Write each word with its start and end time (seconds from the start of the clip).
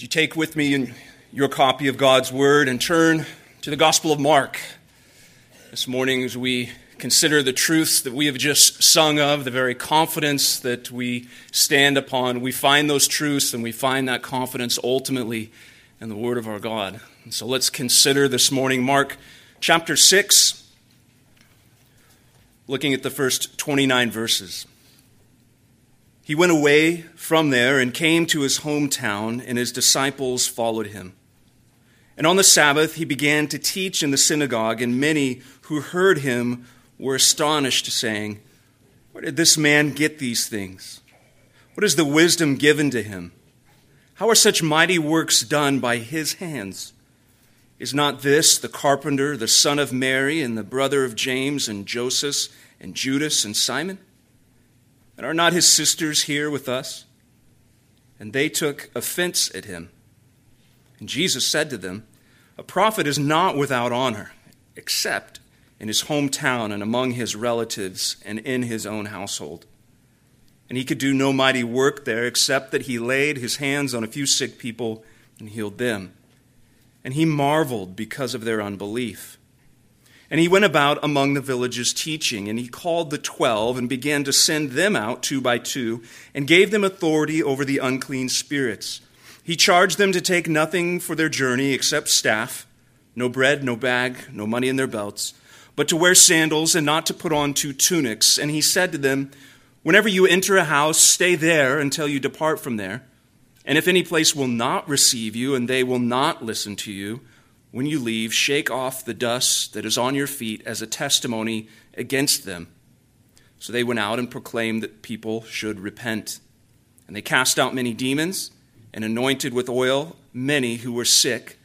Would 0.00 0.04
you 0.04 0.08
take 0.22 0.34
with 0.34 0.56
me 0.56 0.94
your 1.30 1.50
copy 1.50 1.86
of 1.86 1.98
God's 1.98 2.32
Word 2.32 2.68
and 2.68 2.80
turn 2.80 3.26
to 3.60 3.68
the 3.68 3.76
Gospel 3.76 4.12
of 4.12 4.18
Mark? 4.18 4.58
This 5.70 5.86
morning, 5.86 6.24
as 6.24 6.38
we 6.38 6.70
consider 6.96 7.42
the 7.42 7.52
truths 7.52 8.00
that 8.00 8.14
we 8.14 8.24
have 8.24 8.38
just 8.38 8.82
sung 8.82 9.20
of, 9.20 9.44
the 9.44 9.50
very 9.50 9.74
confidence 9.74 10.58
that 10.60 10.90
we 10.90 11.28
stand 11.52 11.98
upon, 11.98 12.40
we 12.40 12.50
find 12.50 12.88
those 12.88 13.06
truths 13.06 13.52
and 13.52 13.62
we 13.62 13.72
find 13.72 14.08
that 14.08 14.22
confidence 14.22 14.78
ultimately 14.82 15.52
in 16.00 16.08
the 16.08 16.16
Word 16.16 16.38
of 16.38 16.48
our 16.48 16.58
God. 16.58 17.02
And 17.24 17.34
so 17.34 17.44
let's 17.44 17.68
consider 17.68 18.26
this 18.26 18.50
morning 18.50 18.82
Mark 18.82 19.18
chapter 19.60 19.96
6, 19.96 20.66
looking 22.66 22.94
at 22.94 23.02
the 23.02 23.10
first 23.10 23.58
29 23.58 24.10
verses. 24.10 24.66
He 26.30 26.36
went 26.36 26.52
away 26.52 26.98
from 27.16 27.50
there 27.50 27.80
and 27.80 27.92
came 27.92 28.24
to 28.26 28.42
his 28.42 28.60
hometown, 28.60 29.42
and 29.44 29.58
his 29.58 29.72
disciples 29.72 30.46
followed 30.46 30.86
him. 30.86 31.14
And 32.16 32.24
on 32.24 32.36
the 32.36 32.44
Sabbath, 32.44 32.94
he 32.94 33.04
began 33.04 33.48
to 33.48 33.58
teach 33.58 34.00
in 34.00 34.12
the 34.12 34.16
synagogue, 34.16 34.80
and 34.80 35.00
many 35.00 35.42
who 35.62 35.80
heard 35.80 36.18
him 36.18 36.66
were 37.00 37.16
astonished, 37.16 37.90
saying, 37.90 38.40
Where 39.10 39.22
did 39.22 39.36
this 39.36 39.58
man 39.58 39.90
get 39.90 40.20
these 40.20 40.46
things? 40.46 41.00
What 41.74 41.82
is 41.82 41.96
the 41.96 42.04
wisdom 42.04 42.54
given 42.54 42.90
to 42.90 43.02
him? 43.02 43.32
How 44.14 44.28
are 44.28 44.36
such 44.36 44.62
mighty 44.62 45.00
works 45.00 45.40
done 45.40 45.80
by 45.80 45.96
his 45.96 46.34
hands? 46.34 46.92
Is 47.80 47.92
not 47.92 48.22
this 48.22 48.56
the 48.56 48.68
carpenter, 48.68 49.36
the 49.36 49.48
son 49.48 49.80
of 49.80 49.92
Mary, 49.92 50.42
and 50.42 50.56
the 50.56 50.62
brother 50.62 51.04
of 51.04 51.16
James 51.16 51.68
and 51.68 51.86
Joseph 51.86 52.56
and 52.80 52.94
Judas 52.94 53.44
and 53.44 53.56
Simon? 53.56 53.98
And 55.20 55.26
are 55.26 55.34
not 55.34 55.52
his 55.52 55.68
sisters 55.68 56.22
here 56.22 56.48
with 56.48 56.66
us? 56.66 57.04
And 58.18 58.32
they 58.32 58.48
took 58.48 58.90
offense 58.94 59.54
at 59.54 59.66
him. 59.66 59.90
And 60.98 61.10
Jesus 61.10 61.46
said 61.46 61.68
to 61.68 61.76
them, 61.76 62.06
A 62.56 62.62
prophet 62.62 63.06
is 63.06 63.18
not 63.18 63.54
without 63.54 63.92
honor, 63.92 64.32
except 64.76 65.38
in 65.78 65.88
his 65.88 66.04
hometown 66.04 66.72
and 66.72 66.82
among 66.82 67.10
his 67.10 67.36
relatives 67.36 68.16
and 68.24 68.38
in 68.38 68.62
his 68.62 68.86
own 68.86 69.04
household. 69.04 69.66
And 70.70 70.78
he 70.78 70.86
could 70.86 70.96
do 70.96 71.12
no 71.12 71.34
mighty 71.34 71.64
work 71.64 72.06
there 72.06 72.24
except 72.24 72.70
that 72.70 72.86
he 72.86 72.98
laid 72.98 73.36
his 73.36 73.56
hands 73.56 73.94
on 73.94 74.02
a 74.02 74.06
few 74.06 74.24
sick 74.24 74.56
people 74.56 75.04
and 75.38 75.50
healed 75.50 75.76
them. 75.76 76.14
And 77.04 77.12
he 77.12 77.26
marveled 77.26 77.94
because 77.94 78.34
of 78.34 78.46
their 78.46 78.62
unbelief. 78.62 79.36
And 80.30 80.38
he 80.38 80.46
went 80.46 80.64
about 80.64 81.02
among 81.02 81.34
the 81.34 81.40
villages 81.40 81.92
teaching, 81.92 82.48
and 82.48 82.58
he 82.58 82.68
called 82.68 83.10
the 83.10 83.18
twelve 83.18 83.76
and 83.76 83.88
began 83.88 84.22
to 84.24 84.32
send 84.32 84.72
them 84.72 84.94
out 84.94 85.24
two 85.24 85.40
by 85.40 85.58
two, 85.58 86.02
and 86.32 86.46
gave 86.46 86.70
them 86.70 86.84
authority 86.84 87.42
over 87.42 87.64
the 87.64 87.78
unclean 87.78 88.28
spirits. 88.28 89.00
He 89.42 89.56
charged 89.56 89.98
them 89.98 90.12
to 90.12 90.20
take 90.20 90.48
nothing 90.48 91.00
for 91.00 91.16
their 91.16 91.28
journey 91.28 91.72
except 91.72 92.08
staff, 92.08 92.66
no 93.16 93.28
bread, 93.28 93.64
no 93.64 93.74
bag, 93.74 94.16
no 94.32 94.46
money 94.46 94.68
in 94.68 94.76
their 94.76 94.86
belts, 94.86 95.34
but 95.74 95.88
to 95.88 95.96
wear 95.96 96.14
sandals 96.14 96.76
and 96.76 96.86
not 96.86 97.06
to 97.06 97.14
put 97.14 97.32
on 97.32 97.52
two 97.52 97.72
tunics. 97.72 98.38
And 98.38 98.52
he 98.52 98.60
said 98.60 98.92
to 98.92 98.98
them, 98.98 99.32
Whenever 99.82 100.08
you 100.08 100.26
enter 100.26 100.56
a 100.56 100.64
house, 100.64 100.98
stay 100.98 101.34
there 101.34 101.80
until 101.80 102.06
you 102.06 102.20
depart 102.20 102.60
from 102.60 102.76
there. 102.76 103.02
And 103.64 103.78
if 103.78 103.88
any 103.88 104.02
place 104.02 104.34
will 104.36 104.48
not 104.48 104.88
receive 104.88 105.34
you, 105.34 105.54
and 105.54 105.68
they 105.68 105.82
will 105.82 105.98
not 105.98 106.44
listen 106.44 106.76
to 106.76 106.92
you, 106.92 107.20
when 107.72 107.86
you 107.86 108.00
leave, 108.00 108.34
shake 108.34 108.70
off 108.70 109.04
the 109.04 109.14
dust 109.14 109.74
that 109.74 109.84
is 109.84 109.96
on 109.96 110.14
your 110.14 110.26
feet 110.26 110.62
as 110.66 110.82
a 110.82 110.86
testimony 110.86 111.68
against 111.94 112.44
them. 112.44 112.68
So 113.58 113.72
they 113.72 113.84
went 113.84 114.00
out 114.00 114.18
and 114.18 114.30
proclaimed 114.30 114.82
that 114.82 115.02
people 115.02 115.42
should 115.44 115.80
repent. 115.80 116.40
And 117.06 117.14
they 117.14 117.22
cast 117.22 117.58
out 117.58 117.74
many 117.74 117.92
demons 117.92 118.50
and 118.92 119.04
anointed 119.04 119.52
with 119.52 119.68
oil 119.68 120.16
many 120.32 120.76
who 120.76 120.92
were 120.92 121.04
sick 121.04 121.58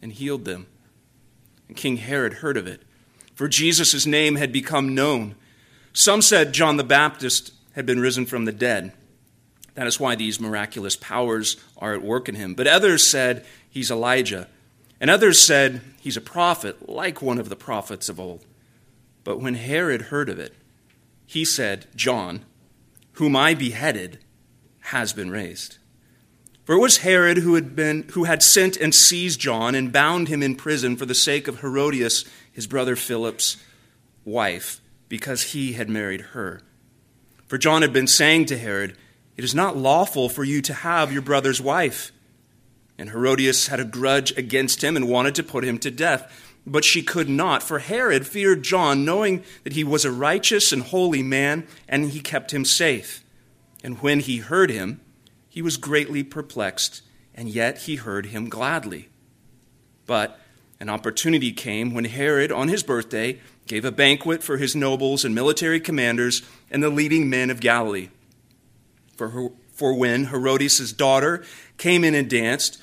and 0.00 0.12
healed 0.12 0.44
them. 0.44 0.66
And 1.68 1.76
King 1.76 1.98
Herod 1.98 2.34
heard 2.34 2.56
of 2.56 2.66
it, 2.66 2.82
for 3.34 3.48
Jesus' 3.48 4.06
name 4.06 4.36
had 4.36 4.52
become 4.52 4.94
known. 4.94 5.34
Some 5.92 6.22
said 6.22 6.52
John 6.52 6.76
the 6.76 6.84
Baptist 6.84 7.52
had 7.74 7.86
been 7.86 8.00
risen 8.00 8.26
from 8.26 8.44
the 8.44 8.52
dead. 8.52 8.92
That 9.74 9.86
is 9.86 10.00
why 10.00 10.14
these 10.14 10.40
miraculous 10.40 10.96
powers 10.96 11.56
are 11.76 11.94
at 11.94 12.02
work 12.02 12.28
in 12.28 12.34
him. 12.34 12.54
But 12.54 12.66
others 12.66 13.06
said 13.06 13.44
he's 13.70 13.90
Elijah. 13.90 14.48
And 15.00 15.10
others 15.10 15.40
said, 15.40 15.80
He's 16.00 16.16
a 16.16 16.22
prophet, 16.22 16.88
like 16.88 17.22
one 17.22 17.38
of 17.38 17.48
the 17.48 17.56
prophets 17.56 18.08
of 18.08 18.20
old. 18.20 18.44
But 19.24 19.40
when 19.40 19.54
Herod 19.54 20.02
heard 20.02 20.28
of 20.28 20.38
it, 20.38 20.54
he 21.26 21.44
said, 21.44 21.86
John, 21.94 22.44
whom 23.12 23.36
I 23.36 23.54
beheaded, 23.54 24.18
has 24.80 25.12
been 25.12 25.30
raised. 25.30 25.78
For 26.64 26.74
it 26.74 26.80
was 26.80 26.98
Herod 26.98 27.38
who 27.38 27.54
had, 27.54 27.74
been, 27.74 28.08
who 28.12 28.24
had 28.24 28.42
sent 28.42 28.76
and 28.76 28.94
seized 28.94 29.40
John 29.40 29.74
and 29.74 29.92
bound 29.92 30.28
him 30.28 30.42
in 30.42 30.54
prison 30.54 30.96
for 30.96 31.06
the 31.06 31.14
sake 31.14 31.48
of 31.48 31.60
Herodias, 31.60 32.24
his 32.52 32.66
brother 32.66 32.96
Philip's 32.96 33.56
wife, 34.24 34.80
because 35.08 35.52
he 35.52 35.72
had 35.72 35.88
married 35.88 36.20
her. 36.20 36.60
For 37.46 37.58
John 37.58 37.82
had 37.82 37.92
been 37.92 38.06
saying 38.06 38.46
to 38.46 38.58
Herod, 38.58 38.96
It 39.36 39.44
is 39.44 39.54
not 39.54 39.76
lawful 39.76 40.28
for 40.28 40.44
you 40.44 40.62
to 40.62 40.74
have 40.74 41.12
your 41.12 41.22
brother's 41.22 41.60
wife. 41.60 42.12
And 43.00 43.10
Herodias 43.10 43.68
had 43.68 43.80
a 43.80 43.84
grudge 43.86 44.36
against 44.36 44.84
him 44.84 44.94
and 44.94 45.08
wanted 45.08 45.34
to 45.36 45.42
put 45.42 45.64
him 45.64 45.78
to 45.78 45.90
death. 45.90 46.52
But 46.66 46.84
she 46.84 47.02
could 47.02 47.30
not, 47.30 47.62
for 47.62 47.78
Herod 47.78 48.26
feared 48.26 48.62
John, 48.62 49.06
knowing 49.06 49.42
that 49.64 49.72
he 49.72 49.82
was 49.82 50.04
a 50.04 50.12
righteous 50.12 50.70
and 50.70 50.82
holy 50.82 51.22
man, 51.22 51.66
and 51.88 52.10
he 52.10 52.20
kept 52.20 52.52
him 52.52 52.66
safe. 52.66 53.24
And 53.82 54.02
when 54.02 54.20
he 54.20 54.36
heard 54.36 54.68
him, 54.70 55.00
he 55.48 55.62
was 55.62 55.78
greatly 55.78 56.22
perplexed, 56.22 57.00
and 57.34 57.48
yet 57.48 57.78
he 57.78 57.96
heard 57.96 58.26
him 58.26 58.50
gladly. 58.50 59.08
But 60.04 60.38
an 60.78 60.90
opportunity 60.90 61.52
came 61.52 61.94
when 61.94 62.04
Herod, 62.04 62.52
on 62.52 62.68
his 62.68 62.82
birthday, 62.82 63.40
gave 63.66 63.86
a 63.86 63.90
banquet 63.90 64.42
for 64.42 64.58
his 64.58 64.76
nobles 64.76 65.24
and 65.24 65.34
military 65.34 65.80
commanders 65.80 66.42
and 66.70 66.82
the 66.82 66.90
leading 66.90 67.30
men 67.30 67.48
of 67.48 67.60
Galilee. 67.60 68.10
For, 69.16 69.30
her, 69.30 69.48
for 69.72 69.94
when 69.94 70.26
Herodias' 70.26 70.92
daughter 70.92 71.42
came 71.78 72.04
in 72.04 72.14
and 72.14 72.28
danced, 72.28 72.82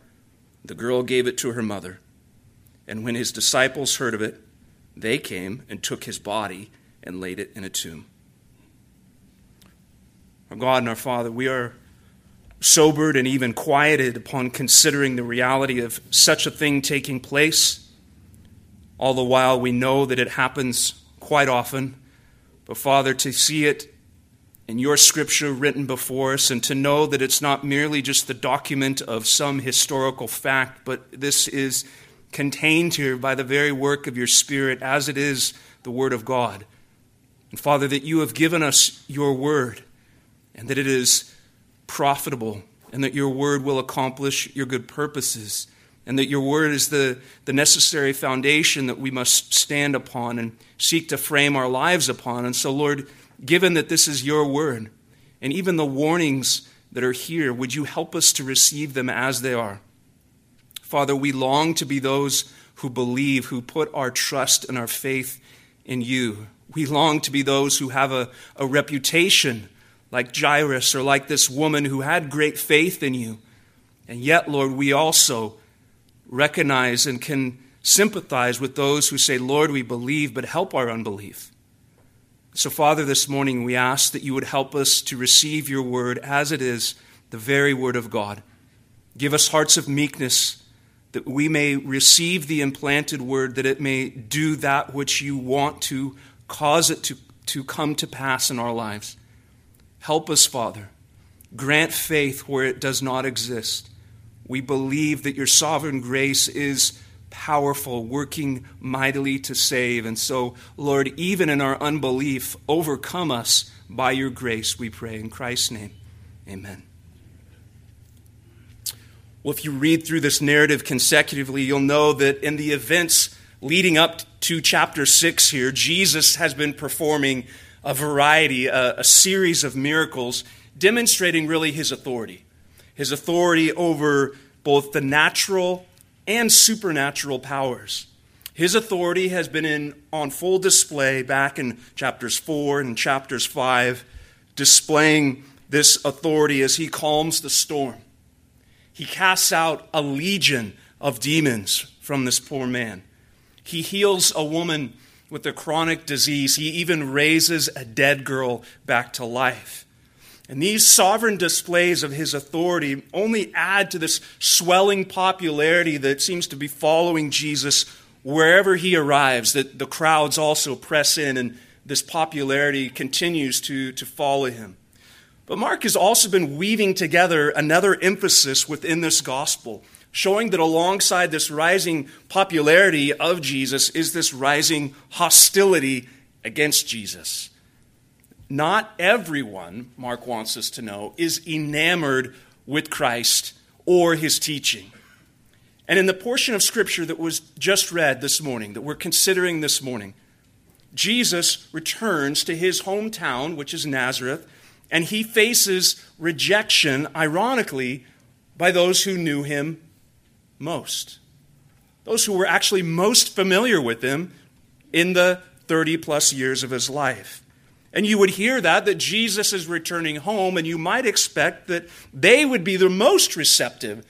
The 0.63 0.75
girl 0.75 1.03
gave 1.03 1.27
it 1.27 1.37
to 1.39 1.51
her 1.53 1.61
mother. 1.61 1.99
And 2.87 3.03
when 3.03 3.15
his 3.15 3.31
disciples 3.31 3.97
heard 3.97 4.13
of 4.13 4.21
it, 4.21 4.41
they 4.95 5.17
came 5.17 5.63
and 5.69 5.81
took 5.81 6.03
his 6.03 6.19
body 6.19 6.71
and 7.03 7.21
laid 7.21 7.39
it 7.39 7.51
in 7.55 7.63
a 7.63 7.69
tomb. 7.69 8.05
Our 10.49 10.57
God 10.57 10.79
and 10.79 10.89
our 10.89 10.95
Father, 10.95 11.31
we 11.31 11.47
are 11.47 11.73
sobered 12.59 13.15
and 13.15 13.27
even 13.27 13.53
quieted 13.53 14.17
upon 14.17 14.51
considering 14.51 15.15
the 15.15 15.23
reality 15.23 15.79
of 15.79 15.99
such 16.11 16.45
a 16.45 16.51
thing 16.51 16.81
taking 16.81 17.19
place. 17.19 17.89
All 18.97 19.13
the 19.13 19.23
while, 19.23 19.59
we 19.59 19.71
know 19.71 20.05
that 20.05 20.19
it 20.19 20.29
happens 20.29 21.01
quite 21.19 21.49
often. 21.49 21.95
But, 22.65 22.77
Father, 22.77 23.13
to 23.15 23.31
see 23.31 23.65
it 23.65 23.90
in 24.71 24.79
your 24.79 24.95
scripture 24.95 25.51
written 25.51 25.85
before 25.85 26.31
us 26.31 26.49
and 26.49 26.63
to 26.63 26.73
know 26.73 27.05
that 27.05 27.21
it's 27.21 27.41
not 27.41 27.61
merely 27.61 28.01
just 28.01 28.27
the 28.27 28.33
document 28.33 29.01
of 29.01 29.27
some 29.27 29.59
historical 29.59 30.29
fact, 30.29 30.85
but 30.85 31.11
this 31.11 31.49
is 31.49 31.83
contained 32.31 32.95
here 32.95 33.17
by 33.17 33.35
the 33.35 33.43
very 33.43 33.73
work 33.73 34.07
of 34.07 34.15
your 34.15 34.27
Spirit 34.27 34.81
as 34.81 35.09
it 35.09 35.17
is 35.17 35.53
the 35.83 35.91
Word 35.91 36.13
of 36.13 36.23
God. 36.23 36.63
And 37.49 37.59
Father, 37.59 37.85
that 37.89 38.03
you 38.03 38.19
have 38.19 38.33
given 38.33 38.63
us 38.63 39.03
your 39.09 39.33
Word 39.33 39.83
and 40.55 40.69
that 40.69 40.77
it 40.77 40.87
is 40.87 41.35
profitable 41.85 42.63
and 42.93 43.03
that 43.03 43.13
your 43.13 43.29
Word 43.29 43.65
will 43.65 43.77
accomplish 43.77 44.55
your 44.55 44.65
good 44.65 44.87
purposes 44.87 45.67
and 46.05 46.17
that 46.17 46.29
your 46.29 46.47
Word 46.47 46.71
is 46.71 46.87
the, 46.87 47.19
the 47.43 47.51
necessary 47.51 48.13
foundation 48.13 48.87
that 48.87 48.97
we 48.97 49.11
must 49.11 49.53
stand 49.53 49.97
upon 49.97 50.39
and 50.39 50.55
seek 50.77 51.09
to 51.09 51.17
frame 51.17 51.57
our 51.57 51.67
lives 51.67 52.07
upon. 52.07 52.45
And 52.45 52.55
so, 52.55 52.71
Lord, 52.71 53.09
given 53.43 53.73
that 53.73 53.89
this 53.89 54.07
is 54.07 54.25
your 54.25 54.47
word, 54.47 54.89
and 55.41 55.51
even 55.51 55.75
the 55.75 55.85
warnings 55.85 56.67
that 56.91 57.03
are 57.03 57.11
here, 57.11 57.53
would 57.53 57.73
you 57.73 57.85
help 57.85 58.15
us 58.15 58.33
to 58.33 58.43
receive 58.43 58.93
them 58.93 59.09
as 59.09 59.41
they 59.41 59.53
are? 59.53 59.81
Father, 60.81 61.15
we 61.15 61.31
long 61.31 61.73
to 61.75 61.85
be 61.85 61.99
those 61.99 62.51
who 62.75 62.89
believe, 62.89 63.45
who 63.45 63.61
put 63.61 63.89
our 63.93 64.11
trust 64.11 64.65
and 64.65 64.77
our 64.77 64.87
faith 64.87 65.39
in 65.85 66.01
you. 66.01 66.47
We 66.73 66.85
long 66.85 67.21
to 67.21 67.31
be 67.31 67.41
those 67.41 67.77
who 67.77 67.89
have 67.89 68.11
a, 68.11 68.29
a 68.55 68.65
reputation 68.65 69.69
like 70.11 70.35
Jairus 70.35 70.93
or 70.93 71.01
like 71.01 71.27
this 71.27 71.49
woman 71.49 71.85
who 71.85 72.01
had 72.01 72.29
great 72.29 72.57
faith 72.57 73.01
in 73.01 73.13
you. 73.13 73.39
And 74.07 74.19
yet, 74.19 74.49
Lord, 74.49 74.73
we 74.73 74.91
also 74.91 75.55
recognize 76.27 77.07
and 77.07 77.21
can 77.21 77.57
sympathize 77.83 78.59
with 78.59 78.75
those 78.75 79.09
who 79.09 79.17
say, 79.17 79.37
Lord, 79.37 79.71
we 79.71 79.81
believe, 79.81 80.33
but 80.33 80.45
help 80.45 80.73
our 80.73 80.89
unbelief. 80.89 81.50
So, 82.53 82.69
Father, 82.69 83.05
this 83.05 83.29
morning 83.29 83.63
we 83.63 83.77
ask 83.77 84.11
that 84.11 84.23
you 84.23 84.33
would 84.33 84.43
help 84.43 84.75
us 84.75 85.01
to 85.03 85.15
receive 85.15 85.69
your 85.69 85.83
word 85.83 86.17
as 86.17 86.51
it 86.51 86.61
is, 86.61 86.95
the 87.29 87.37
very 87.37 87.73
word 87.73 87.95
of 87.95 88.09
God. 88.09 88.43
Give 89.17 89.33
us 89.33 89.47
hearts 89.47 89.77
of 89.77 89.87
meekness 89.87 90.61
that 91.13 91.25
we 91.25 91.47
may 91.47 91.77
receive 91.77 92.47
the 92.47 92.61
implanted 92.61 93.21
word, 93.21 93.55
that 93.55 93.65
it 93.65 93.79
may 93.79 94.09
do 94.09 94.57
that 94.57 94.93
which 94.93 95.21
you 95.21 95.37
want 95.37 95.81
to 95.83 96.17
cause 96.49 96.89
it 96.89 97.03
to, 97.03 97.15
to 97.45 97.63
come 97.63 97.95
to 97.95 98.07
pass 98.07 98.49
in 98.49 98.59
our 98.59 98.73
lives. 98.73 99.15
Help 99.99 100.29
us, 100.29 100.45
Father. 100.45 100.89
Grant 101.55 101.93
faith 101.93 102.49
where 102.49 102.65
it 102.65 102.81
does 102.81 103.01
not 103.01 103.25
exist. 103.25 103.89
We 104.45 104.59
believe 104.59 105.23
that 105.23 105.35
your 105.35 105.47
sovereign 105.47 106.01
grace 106.01 106.49
is 106.49 107.01
powerful, 107.31 108.05
working 108.05 108.65
mightily 108.79 109.39
to 109.39 109.55
save. 109.55 110.05
And 110.05 110.19
so, 110.19 110.53
Lord, 110.77 111.07
even 111.17 111.49
in 111.49 111.61
our 111.61 111.81
unbelief, 111.81 112.55
overcome 112.69 113.31
us 113.31 113.71
by 113.89 114.11
your 114.11 114.29
grace, 114.29 114.77
we 114.77 114.89
pray. 114.91 115.19
In 115.19 115.29
Christ's 115.29 115.71
name, 115.71 115.91
amen. 116.47 116.83
Well, 119.43 119.53
if 119.53 119.65
you 119.65 119.71
read 119.71 120.05
through 120.05 120.19
this 120.19 120.39
narrative 120.39 120.83
consecutively, 120.83 121.63
you'll 121.63 121.79
know 121.79 122.13
that 122.13 122.43
in 122.43 122.57
the 122.57 122.71
events 122.71 123.35
leading 123.59 123.97
up 123.97 124.21
to 124.41 124.61
chapter 124.61 125.05
6 125.05 125.49
here, 125.49 125.71
Jesus 125.71 126.35
has 126.35 126.53
been 126.53 126.73
performing 126.73 127.45
a 127.83 127.95
variety, 127.95 128.67
a, 128.67 128.99
a, 128.99 129.03
series 129.03 129.63
of 129.63 129.75
miracles 129.75 130.43
demonstrating 130.77 131.47
really 131.47 131.71
his 131.71 131.91
authority. 131.91 132.45
His 132.93 133.11
authority 133.11 133.73
over 133.73 134.35
both 134.63 134.91
the 134.91 135.01
natural 135.01 135.87
and 136.27 136.51
supernatural 136.51 137.39
powers. 137.39 138.07
His 138.53 138.75
authority 138.75 139.29
has 139.29 139.47
been 139.47 139.65
in, 139.65 139.95
on 140.11 140.29
full 140.29 140.59
display 140.59 141.23
back 141.23 141.57
in 141.57 141.79
chapters 141.95 142.37
4 142.37 142.81
and 142.81 142.97
chapters 142.97 143.45
5, 143.45 144.03
displaying 144.55 145.43
this 145.69 146.03
authority 146.03 146.61
as 146.61 146.75
he 146.75 146.87
calms 146.87 147.41
the 147.41 147.49
storm 147.49 148.01
he 149.01 149.05
casts 149.05 149.51
out 149.51 149.87
a 149.93 150.01
legion 150.01 150.77
of 150.99 151.19
demons 151.19 151.91
from 152.01 152.25
this 152.25 152.39
poor 152.39 152.67
man. 152.67 153.03
He 153.63 153.81
heals 153.81 154.31
a 154.35 154.43
woman 154.43 154.93
with 155.29 155.45
a 155.45 155.53
chronic 155.53 156.05
disease. 156.05 156.57
He 156.57 156.69
even 156.69 157.11
raises 157.11 157.69
a 157.75 157.85
dead 157.85 158.23
girl 158.25 158.63
back 158.85 159.13
to 159.13 159.25
life. 159.25 159.85
And 160.51 160.61
these 160.61 160.85
sovereign 160.85 161.37
displays 161.37 162.03
of 162.03 162.11
his 162.11 162.33
authority 162.33 163.03
only 163.13 163.53
add 163.55 163.89
to 163.91 163.97
this 163.97 164.19
swelling 164.37 165.05
popularity 165.05 165.95
that 165.95 166.21
seems 166.21 166.45
to 166.47 166.57
be 166.57 166.67
following 166.67 167.31
Jesus 167.31 167.85
wherever 168.21 168.75
he 168.75 168.97
arrives, 168.97 169.53
that 169.53 169.79
the 169.79 169.87
crowds 169.87 170.37
also 170.37 170.75
press 170.75 171.17
in 171.17 171.37
and 171.37 171.57
this 171.85 172.01
popularity 172.01 172.89
continues 172.89 173.61
to, 173.61 173.93
to 173.93 174.05
follow 174.05 174.47
him. 174.47 174.75
But 175.45 175.57
Mark 175.57 175.83
has 175.83 175.95
also 175.95 176.29
been 176.29 176.57
weaving 176.57 176.95
together 176.95 177.51
another 177.51 177.97
emphasis 178.01 178.67
within 178.67 178.99
this 178.99 179.21
gospel, 179.21 179.85
showing 180.11 180.49
that 180.49 180.59
alongside 180.59 181.31
this 181.31 181.49
rising 181.49 182.09
popularity 182.27 183.13
of 183.13 183.39
Jesus 183.39 183.89
is 183.91 184.11
this 184.11 184.33
rising 184.33 184.95
hostility 185.11 186.09
against 186.43 186.89
Jesus. 186.89 187.50
Not 188.51 188.91
everyone, 188.99 189.91
Mark 189.95 190.27
wants 190.27 190.57
us 190.57 190.69
to 190.71 190.81
know, 190.81 191.13
is 191.15 191.41
enamored 191.47 192.35
with 192.65 192.89
Christ 192.89 193.53
or 193.85 194.15
his 194.15 194.39
teaching. 194.39 194.91
And 195.87 195.97
in 195.97 196.05
the 196.05 196.13
portion 196.13 196.53
of 196.53 196.61
Scripture 196.61 197.05
that 197.05 197.17
was 197.17 197.39
just 197.57 197.93
read 197.93 198.19
this 198.19 198.41
morning, 198.41 198.73
that 198.73 198.81
we're 198.81 198.95
considering 198.95 199.61
this 199.61 199.81
morning, 199.81 200.15
Jesus 200.93 201.69
returns 201.71 202.43
to 202.43 202.53
his 202.53 202.81
hometown, 202.81 203.55
which 203.55 203.73
is 203.73 203.85
Nazareth 203.85 204.45
and 204.91 205.05
he 205.05 205.23
faces 205.23 206.05
rejection, 206.19 207.07
ironically, 207.15 208.05
by 208.57 208.69
those 208.69 209.03
who 209.03 209.17
knew 209.17 209.43
him 209.43 209.81
most. 210.59 211.19
Those 212.03 212.25
who 212.25 212.33
were 212.33 212.45
actually 212.45 212.81
most 212.81 213.33
familiar 213.33 213.81
with 213.81 214.01
him 214.01 214.33
in 214.91 215.13
the 215.13 215.41
30 215.67 215.95
plus 215.95 216.33
years 216.33 216.63
of 216.63 216.71
his 216.71 216.89
life. 216.89 217.40
And 217.93 218.05
you 218.05 218.17
would 218.17 218.31
hear 218.31 218.61
that, 218.61 218.85
that 218.85 218.95
Jesus 218.95 219.51
is 219.51 219.67
returning 219.67 220.17
home, 220.17 220.57
and 220.57 220.65
you 220.65 220.77
might 220.77 221.05
expect 221.05 221.67
that 221.67 221.87
they 222.13 222.45
would 222.45 222.63
be 222.63 222.77
the 222.77 222.89
most 222.89 223.35
receptive 223.35 224.05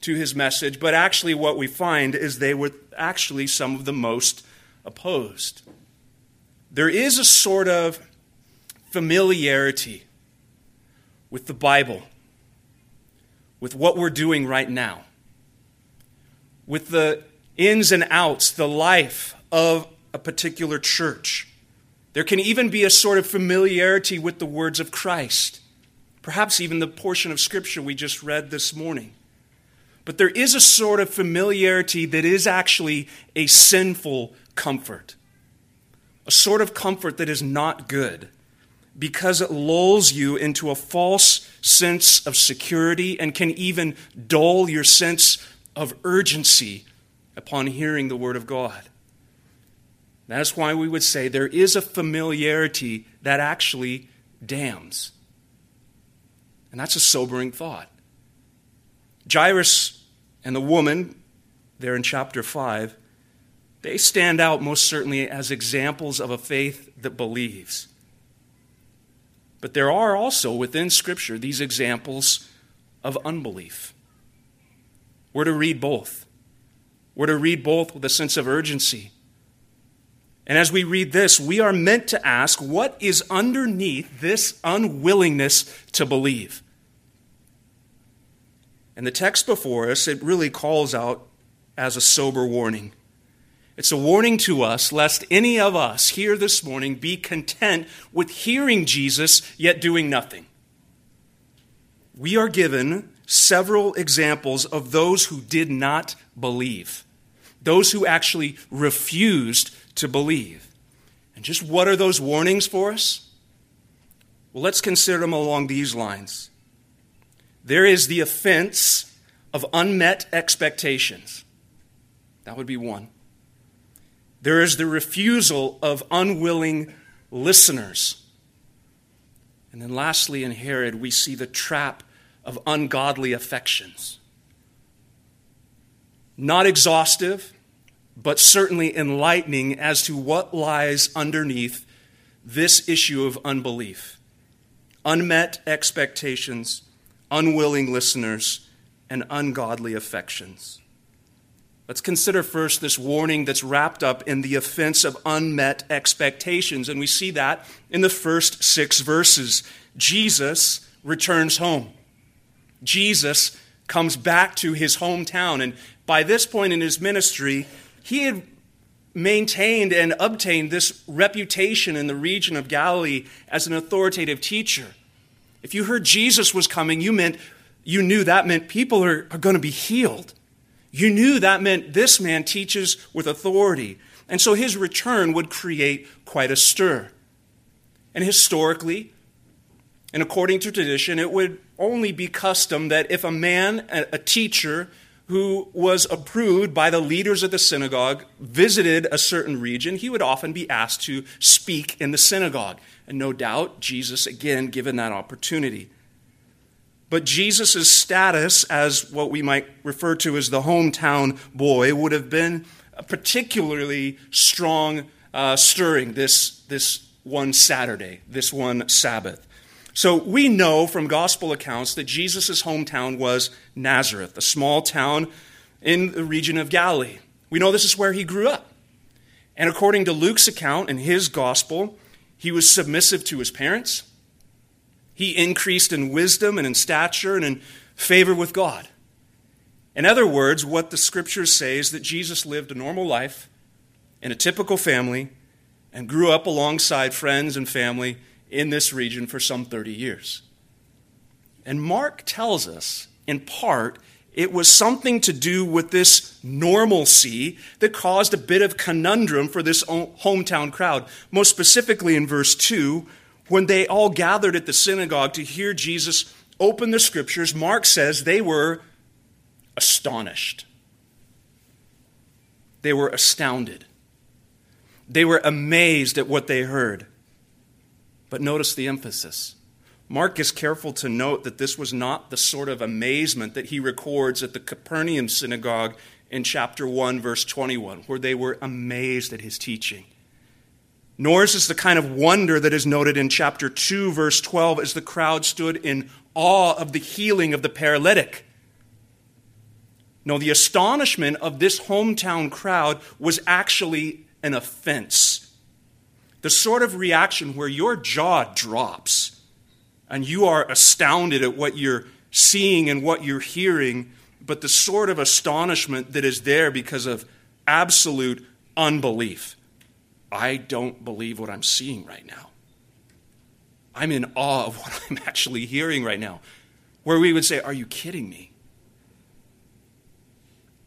to 0.00 0.14
his 0.14 0.34
message, 0.34 0.78
but 0.78 0.94
actually, 0.94 1.34
what 1.34 1.58
we 1.58 1.66
find 1.66 2.14
is 2.14 2.38
they 2.38 2.54
were 2.54 2.70
actually 2.96 3.46
some 3.46 3.74
of 3.74 3.84
the 3.84 3.92
most 3.92 4.46
opposed. 4.84 5.62
There 6.70 6.88
is 6.88 7.18
a 7.18 7.24
sort 7.24 7.68
of 7.68 8.06
familiarity 8.90 10.04
with 11.30 11.46
the 11.46 11.54
Bible, 11.54 12.02
with 13.60 13.74
what 13.74 13.96
we're 13.96 14.10
doing 14.10 14.46
right 14.46 14.70
now, 14.70 15.04
with 16.66 16.88
the 16.88 17.24
ins 17.56 17.90
and 17.90 18.06
outs, 18.10 18.50
the 18.50 18.68
life 18.68 19.34
of 19.50 19.88
a 20.14 20.18
particular 20.18 20.78
church. 20.78 21.48
There 22.18 22.24
can 22.24 22.40
even 22.40 22.68
be 22.68 22.82
a 22.82 22.90
sort 22.90 23.18
of 23.18 23.28
familiarity 23.28 24.18
with 24.18 24.40
the 24.40 24.44
words 24.44 24.80
of 24.80 24.90
Christ, 24.90 25.60
perhaps 26.20 26.60
even 26.60 26.80
the 26.80 26.88
portion 26.88 27.30
of 27.30 27.38
Scripture 27.38 27.80
we 27.80 27.94
just 27.94 28.24
read 28.24 28.50
this 28.50 28.74
morning. 28.74 29.12
But 30.04 30.18
there 30.18 30.30
is 30.30 30.52
a 30.56 30.60
sort 30.60 30.98
of 30.98 31.08
familiarity 31.08 32.06
that 32.06 32.24
is 32.24 32.44
actually 32.44 33.06
a 33.36 33.46
sinful 33.46 34.34
comfort, 34.56 35.14
a 36.26 36.32
sort 36.32 36.60
of 36.60 36.74
comfort 36.74 37.18
that 37.18 37.28
is 37.28 37.40
not 37.40 37.86
good 37.86 38.28
because 38.98 39.40
it 39.40 39.52
lulls 39.52 40.10
you 40.10 40.34
into 40.34 40.70
a 40.70 40.74
false 40.74 41.48
sense 41.60 42.26
of 42.26 42.34
security 42.36 43.20
and 43.20 43.32
can 43.32 43.52
even 43.52 43.94
dull 44.26 44.68
your 44.68 44.82
sense 44.82 45.38
of 45.76 45.94
urgency 46.02 46.84
upon 47.36 47.68
hearing 47.68 48.08
the 48.08 48.16
Word 48.16 48.34
of 48.34 48.44
God. 48.44 48.88
That 50.28 50.40
is 50.40 50.56
why 50.56 50.74
we 50.74 50.88
would 50.88 51.02
say 51.02 51.26
there 51.26 51.46
is 51.46 51.74
a 51.74 51.82
familiarity 51.82 53.06
that 53.22 53.40
actually 53.40 54.08
damns. 54.44 55.12
And 56.70 56.78
that's 56.78 56.96
a 56.96 57.00
sobering 57.00 57.50
thought. 57.50 57.90
Jairus 59.30 60.04
and 60.44 60.54
the 60.54 60.60
woman, 60.60 61.20
there 61.78 61.96
in 61.96 62.02
chapter 62.02 62.42
5, 62.42 62.94
they 63.80 63.96
stand 63.96 64.40
out 64.40 64.60
most 64.60 64.84
certainly 64.84 65.28
as 65.28 65.50
examples 65.50 66.20
of 66.20 66.30
a 66.30 66.38
faith 66.38 66.90
that 67.00 67.16
believes. 67.16 67.88
But 69.60 69.72
there 69.74 69.90
are 69.90 70.14
also 70.14 70.52
within 70.52 70.90
Scripture 70.90 71.38
these 71.38 71.60
examples 71.60 72.48
of 73.02 73.18
unbelief. 73.24 73.94
We're 75.32 75.44
to 75.44 75.52
read 75.52 75.80
both. 75.80 76.26
We're 77.14 77.26
to 77.26 77.36
read 77.36 77.62
both 77.62 77.94
with 77.94 78.04
a 78.04 78.08
sense 78.08 78.36
of 78.36 78.46
urgency. 78.46 79.12
And 80.48 80.56
as 80.56 80.72
we 80.72 80.82
read 80.82 81.12
this, 81.12 81.38
we 81.38 81.60
are 81.60 81.74
meant 81.74 82.08
to 82.08 82.26
ask 82.26 82.58
what 82.60 82.96
is 83.00 83.22
underneath 83.30 84.20
this 84.20 84.58
unwillingness 84.64 85.70
to 85.92 86.06
believe? 86.06 86.62
And 88.96 89.06
the 89.06 89.12
text 89.12 89.46
before 89.46 89.90
us, 89.90 90.08
it 90.08 90.22
really 90.22 90.48
calls 90.48 90.94
out 90.94 91.28
as 91.76 91.96
a 91.96 92.00
sober 92.00 92.46
warning. 92.46 92.92
It's 93.76 93.92
a 93.92 93.96
warning 93.96 94.38
to 94.38 94.62
us 94.62 94.90
lest 94.90 95.24
any 95.30 95.60
of 95.60 95.76
us 95.76 96.08
here 96.08 96.36
this 96.36 96.64
morning 96.64 96.96
be 96.96 97.16
content 97.16 97.86
with 98.12 98.30
hearing 98.30 98.86
Jesus 98.86 99.42
yet 99.56 99.80
doing 99.80 100.10
nothing. 100.10 100.46
We 102.16 102.36
are 102.36 102.48
given 102.48 103.12
several 103.26 103.94
examples 103.94 104.64
of 104.64 104.90
those 104.90 105.26
who 105.26 105.42
did 105.42 105.70
not 105.70 106.16
believe, 106.38 107.04
those 107.62 107.92
who 107.92 108.04
actually 108.04 108.56
refused 108.70 109.72
to 109.98 110.08
believe. 110.08 110.68
And 111.36 111.44
just 111.44 111.62
what 111.62 111.86
are 111.86 111.96
those 111.96 112.20
warnings 112.20 112.66
for 112.66 112.92
us? 112.92 113.28
Well, 114.52 114.62
let's 114.62 114.80
consider 114.80 115.18
them 115.18 115.32
along 115.32 115.66
these 115.66 115.94
lines. 115.94 116.50
There 117.64 117.84
is 117.84 118.06
the 118.06 118.20
offense 118.20 119.16
of 119.52 119.64
unmet 119.72 120.26
expectations. 120.32 121.44
That 122.44 122.56
would 122.56 122.66
be 122.66 122.76
one. 122.76 123.08
There 124.40 124.60
is 124.60 124.76
the 124.76 124.86
refusal 124.86 125.78
of 125.82 126.02
unwilling 126.10 126.94
listeners. 127.30 128.24
And 129.72 129.82
then 129.82 129.94
lastly, 129.94 130.44
in 130.44 130.52
Herod, 130.52 130.94
we 130.94 131.10
see 131.10 131.34
the 131.34 131.46
trap 131.46 132.02
of 132.44 132.58
ungodly 132.66 133.32
affections. 133.32 134.18
Not 136.36 136.66
exhaustive, 136.66 137.52
but 138.20 138.38
certainly 138.38 138.96
enlightening 138.96 139.78
as 139.78 140.02
to 140.02 140.16
what 140.16 140.52
lies 140.52 141.10
underneath 141.14 141.86
this 142.44 142.88
issue 142.88 143.24
of 143.24 143.38
unbelief 143.44 144.16
unmet 145.04 145.60
expectations, 145.66 146.82
unwilling 147.30 147.90
listeners, 147.90 148.68
and 149.08 149.24
ungodly 149.30 149.94
affections. 149.94 150.80
Let's 151.86 152.02
consider 152.02 152.42
first 152.42 152.82
this 152.82 152.98
warning 152.98 153.46
that's 153.46 153.64
wrapped 153.64 154.02
up 154.02 154.22
in 154.28 154.42
the 154.42 154.54
offense 154.56 155.04
of 155.04 155.16
unmet 155.24 155.84
expectations. 155.88 156.90
And 156.90 157.00
we 157.00 157.06
see 157.06 157.30
that 157.30 157.64
in 157.88 158.02
the 158.02 158.10
first 158.10 158.62
six 158.62 159.00
verses. 159.00 159.62
Jesus 159.96 160.86
returns 161.02 161.56
home. 161.56 161.94
Jesus 162.82 163.58
comes 163.86 164.16
back 164.18 164.54
to 164.56 164.74
his 164.74 164.98
hometown. 164.98 165.62
And 165.62 165.74
by 166.04 166.22
this 166.22 166.44
point 166.44 166.74
in 166.74 166.82
his 166.82 167.00
ministry, 167.00 167.66
he 168.08 168.22
had 168.22 168.42
maintained 169.12 169.92
and 169.92 170.14
obtained 170.18 170.70
this 170.70 171.02
reputation 171.06 171.94
in 171.94 172.06
the 172.06 172.14
region 172.14 172.56
of 172.56 172.66
Galilee 172.66 173.26
as 173.48 173.66
an 173.66 173.74
authoritative 173.74 174.40
teacher. 174.40 174.94
If 175.62 175.74
you 175.74 175.84
heard 175.84 176.04
Jesus 176.04 176.54
was 176.54 176.66
coming, 176.66 177.02
you 177.02 177.12
meant 177.12 177.36
you 177.84 178.02
knew 178.02 178.24
that 178.24 178.46
meant 178.46 178.68
people 178.68 179.04
are, 179.04 179.26
are 179.30 179.36
going 179.36 179.56
to 179.56 179.60
be 179.60 179.68
healed. 179.68 180.32
You 180.90 181.10
knew 181.10 181.38
that 181.40 181.60
meant 181.60 181.92
this 181.92 182.18
man 182.18 182.44
teaches 182.44 182.96
with 183.12 183.26
authority. 183.26 183.98
And 184.26 184.40
so 184.40 184.54
his 184.54 184.74
return 184.74 185.34
would 185.34 185.50
create 185.50 186.06
quite 186.24 186.50
a 186.50 186.56
stir. 186.56 187.10
And 188.14 188.24
historically, 188.24 189.12
and 190.14 190.22
according 190.22 190.60
to 190.60 190.72
tradition, 190.72 191.18
it 191.18 191.30
would 191.30 191.60
only 191.78 192.12
be 192.12 192.26
custom 192.26 192.88
that 192.88 193.10
if 193.10 193.22
a 193.22 193.30
man, 193.30 193.86
a 193.90 194.16
teacher, 194.16 194.88
who 195.28 195.68
was 195.72 196.06
approved 196.10 196.74
by 196.74 196.90
the 196.90 197.00
leaders 197.00 197.42
of 197.42 197.50
the 197.50 197.58
synagogue 197.58 198.24
visited 198.40 199.06
a 199.12 199.18
certain 199.18 199.60
region, 199.60 199.96
he 199.96 200.10
would 200.10 200.22
often 200.22 200.52
be 200.52 200.68
asked 200.68 201.02
to 201.02 201.24
speak 201.38 202.00
in 202.00 202.10
the 202.10 202.18
synagogue. 202.18 202.78
And 203.06 203.18
no 203.18 203.32
doubt, 203.32 203.80
Jesus, 203.80 204.26
again, 204.26 204.68
given 204.68 204.96
that 204.96 205.12
opportunity. 205.12 205.90
But 207.10 207.24
Jesus' 207.24 207.90
status 207.90 208.64
as 208.64 209.10
what 209.10 209.30
we 209.30 209.42
might 209.42 209.66
refer 209.82 210.14
to 210.16 210.36
as 210.36 210.50
the 210.50 210.62
hometown 210.62 211.38
boy 211.54 211.94
would 211.94 212.12
have 212.12 212.28
been 212.28 212.66
a 212.94 213.02
particularly 213.02 214.18
strong, 214.30 215.06
uh, 215.32 215.56
stirring 215.56 216.14
this, 216.14 216.60
this 216.68 217.06
one 217.22 217.52
Saturday, 217.52 218.20
this 218.28 218.52
one 218.52 218.88
Sabbath. 218.88 219.46
So 219.98 220.14
we 220.14 220.48
know 220.48 220.86
from 220.86 221.08
gospel 221.08 221.50
accounts 221.50 221.92
that 221.94 222.04
Jesus' 222.04 222.62
hometown 222.62 223.18
was 223.18 223.50
Nazareth, 223.74 224.38
a 224.38 224.40
small 224.40 224.80
town 224.80 225.26
in 225.82 226.12
the 226.12 226.22
region 226.22 226.56
of 226.56 226.68
Galilee. 226.68 227.18
We 227.50 227.58
know 227.58 227.72
this 227.72 227.84
is 227.84 227.98
where 227.98 228.12
he 228.12 228.22
grew 228.22 228.46
up. 228.46 228.70
And 229.56 229.68
according 229.68 230.04
to 230.04 230.12
Luke's 230.12 230.46
account 230.46 230.88
in 230.88 230.98
his 230.98 231.28
gospel, 231.28 231.98
he 232.36 232.52
was 232.52 232.70
submissive 232.70 233.24
to 233.24 233.40
his 233.40 233.50
parents. 233.50 234.04
He 235.14 235.36
increased 235.36 235.92
in 235.92 236.10
wisdom 236.10 236.58
and 236.58 236.66
in 236.68 236.76
stature 236.76 237.34
and 237.34 237.44
in 237.44 237.60
favor 237.96 238.36
with 238.36 238.52
God. 238.52 238.86
In 239.96 240.06
other 240.06 240.28
words, 240.28 240.64
what 240.64 240.90
the 240.92 240.96
scriptures 240.96 241.52
say 241.52 241.76
is 241.76 241.90
that 241.90 242.04
Jesus 242.04 242.46
lived 242.46 242.70
a 242.70 242.76
normal 242.76 243.04
life 243.04 243.50
in 244.22 244.30
a 244.30 244.36
typical 244.36 244.76
family 244.76 245.30
and 245.92 246.08
grew 246.08 246.30
up 246.30 246.46
alongside 246.46 247.14
friends 247.14 247.56
and 247.56 247.68
family 247.68 248.18
in 248.50 248.70
this 248.70 248.92
region 248.92 249.26
for 249.26 249.40
some 249.40 249.64
30 249.64 249.92
years. 249.92 250.42
And 251.64 251.82
Mark 251.82 252.22
tells 252.24 252.66
us, 252.66 253.08
in 253.26 253.40
part, 253.40 253.98
it 254.32 254.52
was 254.52 254.72
something 254.72 255.20
to 255.22 255.32
do 255.32 255.64
with 255.64 255.90
this 255.90 256.38
normalcy 256.42 257.58
that 257.80 257.92
caused 257.92 258.32
a 258.32 258.38
bit 258.38 258.62
of 258.62 258.76
conundrum 258.76 259.48
for 259.48 259.62
this 259.62 259.82
hometown 259.84 260.72
crowd. 260.72 261.06
Most 261.30 261.50
specifically 261.50 262.14
in 262.14 262.26
verse 262.26 262.54
2, 262.54 263.06
when 263.48 263.66
they 263.66 263.86
all 263.86 264.10
gathered 264.10 264.54
at 264.54 264.66
the 264.66 264.72
synagogue 264.72 265.32
to 265.32 265.42
hear 265.42 265.74
Jesus 265.74 266.32
open 266.60 266.90
the 266.90 267.00
scriptures, 267.00 267.54
Mark 267.54 267.84
says 267.84 268.24
they 268.24 268.40
were 268.40 268.80
astonished. 269.76 270.66
They 272.82 272.92
were 272.92 273.08
astounded. 273.08 273.86
They 275.08 275.24
were 275.24 275.40
amazed 275.42 276.16
at 276.16 276.28
what 276.28 276.46
they 276.46 276.62
heard. 276.62 277.06
But 278.30 278.40
notice 278.40 278.74
the 278.74 278.88
emphasis. 278.88 279.54
Mark 280.08 280.38
is 280.38 280.50
careful 280.50 280.92
to 280.94 281.08
note 281.08 281.44
that 281.44 281.58
this 281.58 281.76
was 281.76 281.92
not 281.92 282.30
the 282.30 282.36
sort 282.36 282.68
of 282.68 282.80
amazement 282.80 283.54
that 283.54 283.66
he 283.66 283.78
records 283.78 284.42
at 284.42 284.54
the 284.54 284.60
Capernaum 284.60 285.28
synagogue 285.28 285.94
in 286.30 286.44
chapter 286.44 286.86
1, 286.86 287.20
verse 287.20 287.44
21, 287.44 288.04
where 288.06 288.18
they 288.18 288.34
were 288.34 288.58
amazed 288.62 289.32
at 289.32 289.42
his 289.42 289.58
teaching. 289.58 290.04
Nor 291.18 291.42
is 291.42 291.54
this 291.54 291.66
the 291.66 291.74
kind 291.74 291.98
of 291.98 292.12
wonder 292.12 292.60
that 292.60 292.72
is 292.72 292.86
noted 292.86 293.16
in 293.16 293.28
chapter 293.28 293.68
2, 293.68 294.12
verse 294.12 294.40
12, 294.40 294.80
as 294.80 294.94
the 294.94 295.02
crowd 295.02 295.44
stood 295.44 295.76
in 295.76 296.08
awe 296.34 296.74
of 296.74 296.92
the 296.92 297.00
healing 297.00 297.52
of 297.52 297.62
the 297.62 297.68
paralytic. 297.68 298.46
No, 300.24 300.38
the 300.38 300.50
astonishment 300.50 301.36
of 301.38 301.58
this 301.58 301.80
hometown 301.80 302.50
crowd 302.50 303.00
was 303.18 303.40
actually 303.46 304.26
an 304.42 304.54
offense. 304.54 305.37
The 306.48 306.54
sort 306.54 306.82
of 306.82 306.96
reaction 306.96 307.54
where 307.54 307.68
your 307.68 307.94
jaw 307.94 308.44
drops 308.54 309.38
and 310.08 310.26
you 310.26 310.46
are 310.46 310.66
astounded 310.70 311.42
at 311.42 311.54
what 311.58 311.76
you're 311.76 312.06
seeing 312.30 312.88
and 312.88 313.02
what 313.02 313.22
you're 313.22 313.38
hearing, 313.38 314.12
but 314.40 314.62
the 314.62 314.68
sort 314.70 315.10
of 315.10 315.18
astonishment 315.18 316.14
that 316.14 316.24
is 316.24 316.44
there 316.44 316.70
because 316.70 317.04
of 317.04 317.26
absolute 317.66 318.42
unbelief. 318.78 319.56
I 320.32 320.56
don't 320.56 321.04
believe 321.04 321.38
what 321.38 321.50
I'm 321.50 321.62
seeing 321.62 322.06
right 322.06 322.24
now. 322.24 322.48
I'm 323.94 324.10
in 324.10 324.32
awe 324.34 324.68
of 324.68 324.78
what 324.78 325.02
I'm 325.10 325.18
actually 325.26 325.66
hearing 325.66 326.02
right 326.02 326.18
now. 326.18 326.40
Where 327.02 327.20
we 327.20 327.34
would 327.34 327.44
say, 327.44 327.60
Are 327.60 327.74
you 327.74 327.84
kidding 327.84 328.30
me? 328.30 328.52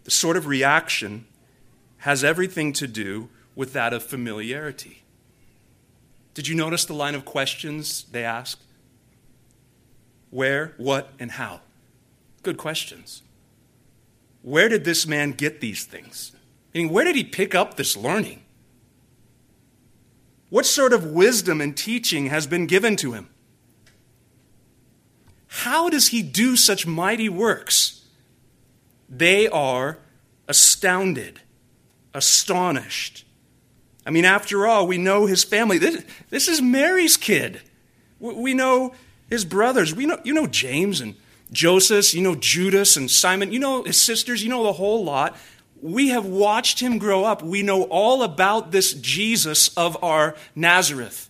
The 0.06 0.12
sort 0.12 0.38
of 0.38 0.48
reaction 0.48 1.28
has 1.98 2.24
everything 2.24 2.74
to 2.74 2.88
do 2.88 3.30
with 3.56 3.74
that 3.74 3.94
of 3.94 4.02
familiarity. 4.02 5.01
Did 6.34 6.48
you 6.48 6.56
notice 6.56 6.86
the 6.86 6.94
line 6.94 7.16
of 7.16 7.26
questions 7.26 8.06
they 8.12 8.24
asked? 8.24 8.64
Where, 10.30 10.74
what, 10.78 11.12
and 11.20 11.32
how? 11.32 11.62
Good 12.42 12.58
questions. 12.58 13.22
Where 14.42 14.70
did 14.70 14.86
this 14.86 15.06
man 15.06 15.32
get 15.32 15.62
these 15.62 15.86
things? 15.86 16.32
I 16.74 16.80
mean, 16.80 16.90
where 16.90 17.04
did 17.04 17.16
he 17.16 17.24
pick 17.24 17.54
up 17.54 17.76
this 17.76 17.98
learning? 17.98 18.44
What 20.50 20.66
sort 20.66 20.94
of 20.94 21.06
wisdom 21.06 21.62
and 21.62 21.76
teaching 21.76 22.28
has 22.28 22.48
been 22.48 22.66
given 22.66 22.96
to 22.98 23.14
him? 23.14 23.30
How 25.48 25.90
does 25.90 26.10
he 26.10 26.22
do 26.22 26.56
such 26.56 26.88
mighty 26.88 27.30
works? 27.30 28.06
They 29.10 29.48
are 29.50 30.00
astounded, 30.48 31.42
astonished. 32.14 33.26
I 34.06 34.10
mean, 34.10 34.26
after 34.26 34.66
all, 34.66 34.88
we 34.88 34.98
know 34.98 35.26
his 35.26 35.44
family. 35.44 35.78
This, 35.78 36.04
this 36.30 36.48
is 36.48 36.62
Mary's 36.62 37.18
kid. 37.18 37.62
We 38.20 38.54
know 38.54 38.94
his 39.30 39.46
brothers. 39.46 39.96
We 39.96 40.06
know, 40.06 40.20
you 40.24 40.34
know 40.34 40.48
James 40.48 41.02
and 41.02 41.16
Joseph, 41.52 42.14
you 42.14 42.22
know 42.22 42.36
Judas 42.36 42.96
and 42.96 43.10
Simon, 43.10 43.52
you 43.52 43.60
know 43.60 43.84
his 43.84 44.02
sisters, 44.02 44.44
you 44.44 44.50
know 44.50 44.64
the 44.64 44.74
whole 44.74 45.04
lot. 45.04 45.38
We 45.82 46.10
have 46.10 46.26
watched 46.26 46.80
him 46.80 47.00
grow 47.00 47.24
up. 47.24 47.42
We 47.42 47.64
know 47.64 47.84
all 47.84 48.22
about 48.22 48.72
this 48.72 48.94
Jesus 48.94 49.76
of 49.76 50.02
our 50.04 50.36
Nazareth. 50.56 51.30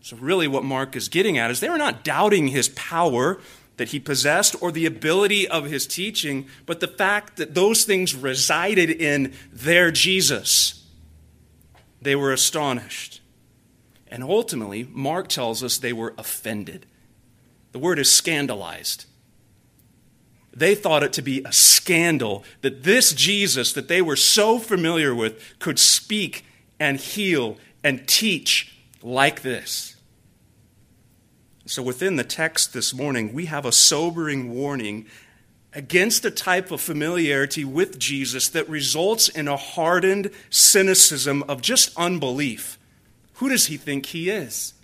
So, 0.00 0.16
really, 0.16 0.48
what 0.48 0.64
Mark 0.64 0.96
is 0.96 1.08
getting 1.08 1.38
at 1.38 1.50
is 1.50 1.60
they 1.60 1.68
were 1.68 1.78
not 1.78 2.04
doubting 2.04 2.48
his 2.48 2.68
power 2.70 3.38
that 3.76 3.88
he 3.88 4.00
possessed 4.00 4.54
or 4.60 4.70
the 4.70 4.86
ability 4.86 5.48
of 5.48 5.64
his 5.64 5.86
teaching, 5.86 6.46
but 6.66 6.80
the 6.80 6.88
fact 6.88 7.36
that 7.36 7.54
those 7.54 7.84
things 7.84 8.14
resided 8.14 8.90
in 8.90 9.34
their 9.52 9.90
Jesus. 9.90 10.83
They 12.04 12.14
were 12.14 12.32
astonished. 12.32 13.22
And 14.08 14.22
ultimately, 14.22 14.86
Mark 14.92 15.28
tells 15.28 15.64
us 15.64 15.78
they 15.78 15.92
were 15.92 16.14
offended. 16.18 16.84
The 17.72 17.78
word 17.78 17.98
is 17.98 18.12
scandalized. 18.12 19.06
They 20.52 20.74
thought 20.74 21.02
it 21.02 21.14
to 21.14 21.22
be 21.22 21.42
a 21.44 21.52
scandal 21.52 22.44
that 22.60 22.84
this 22.84 23.14
Jesus 23.14 23.72
that 23.72 23.88
they 23.88 24.02
were 24.02 24.16
so 24.16 24.58
familiar 24.58 25.14
with 25.14 25.58
could 25.58 25.78
speak 25.78 26.44
and 26.78 27.00
heal 27.00 27.56
and 27.82 28.06
teach 28.06 28.76
like 29.02 29.40
this. 29.40 29.96
So, 31.66 31.82
within 31.82 32.16
the 32.16 32.24
text 32.24 32.74
this 32.74 32.92
morning, 32.92 33.32
we 33.32 33.46
have 33.46 33.64
a 33.64 33.72
sobering 33.72 34.52
warning 34.52 35.06
against 35.74 36.24
a 36.24 36.30
type 36.30 36.70
of 36.70 36.80
familiarity 36.80 37.64
with 37.64 37.98
Jesus 37.98 38.48
that 38.50 38.68
results 38.68 39.28
in 39.28 39.48
a 39.48 39.56
hardened 39.56 40.30
cynicism 40.50 41.42
of 41.48 41.62
just 41.62 41.96
unbelief 41.96 42.78
who 43.38 43.48
does 43.48 43.66
he 43.66 43.76
think 43.76 44.06
he 44.06 44.30
is? 44.30 44.74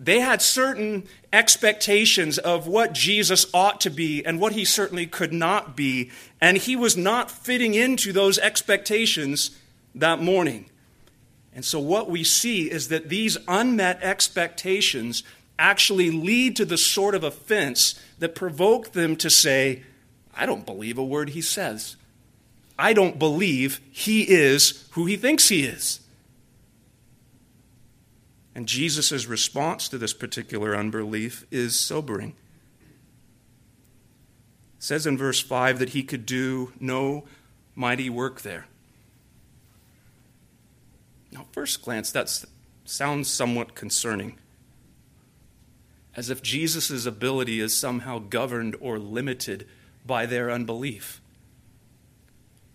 they 0.00 0.20
had 0.20 0.40
certain 0.40 1.06
expectations 1.30 2.38
of 2.38 2.66
what 2.66 2.94
Jesus 2.94 3.46
ought 3.52 3.82
to 3.82 3.90
be 3.90 4.24
and 4.24 4.40
what 4.40 4.54
he 4.54 4.64
certainly 4.64 5.06
could 5.06 5.32
not 5.32 5.76
be, 5.76 6.10
and 6.40 6.56
he 6.56 6.74
was 6.74 6.96
not 6.96 7.30
fitting 7.30 7.74
into 7.74 8.10
those 8.10 8.38
expectations 8.38 9.50
that 9.94 10.20
morning. 10.20 10.64
And 11.54 11.64
so, 11.64 11.78
what 11.78 12.08
we 12.08 12.24
see 12.24 12.70
is 12.70 12.88
that 12.88 13.10
these 13.10 13.36
unmet 13.46 14.02
expectations 14.02 15.22
actually 15.60 16.10
lead 16.10 16.56
to 16.56 16.64
the 16.64 16.78
sort 16.78 17.14
of 17.14 17.22
offense 17.22 18.00
that 18.18 18.34
provoked 18.34 18.94
them 18.94 19.14
to 19.16 19.28
say, 19.28 19.82
I 20.34 20.46
don't 20.46 20.64
believe 20.64 20.96
a 20.96 21.04
word 21.04 21.30
he 21.30 21.42
says. 21.42 21.96
I 22.78 22.94
don't 22.94 23.18
believe 23.18 23.78
he 23.92 24.22
is 24.22 24.88
who 24.92 25.04
he 25.04 25.16
thinks 25.16 25.50
he 25.50 25.64
is. 25.64 26.00
And 28.54 28.66
Jesus' 28.66 29.26
response 29.26 29.88
to 29.90 29.98
this 29.98 30.14
particular 30.14 30.74
unbelief 30.74 31.46
is 31.50 31.78
sobering. 31.78 32.30
It 34.78 34.82
says 34.82 35.06
in 35.06 35.18
verse 35.18 35.40
5 35.40 35.78
that 35.78 35.90
he 35.90 36.02
could 36.02 36.24
do 36.24 36.72
no 36.80 37.24
mighty 37.74 38.08
work 38.08 38.40
there. 38.40 38.66
Now, 41.30 41.46
first 41.52 41.82
glance, 41.82 42.10
that 42.12 42.44
sounds 42.86 43.28
somewhat 43.28 43.74
concerning. 43.74 44.38
As 46.16 46.30
if 46.30 46.42
Jesus' 46.42 47.06
ability 47.06 47.60
is 47.60 47.76
somehow 47.76 48.18
governed 48.18 48.76
or 48.80 48.98
limited 48.98 49.66
by 50.04 50.26
their 50.26 50.50
unbelief. 50.50 51.20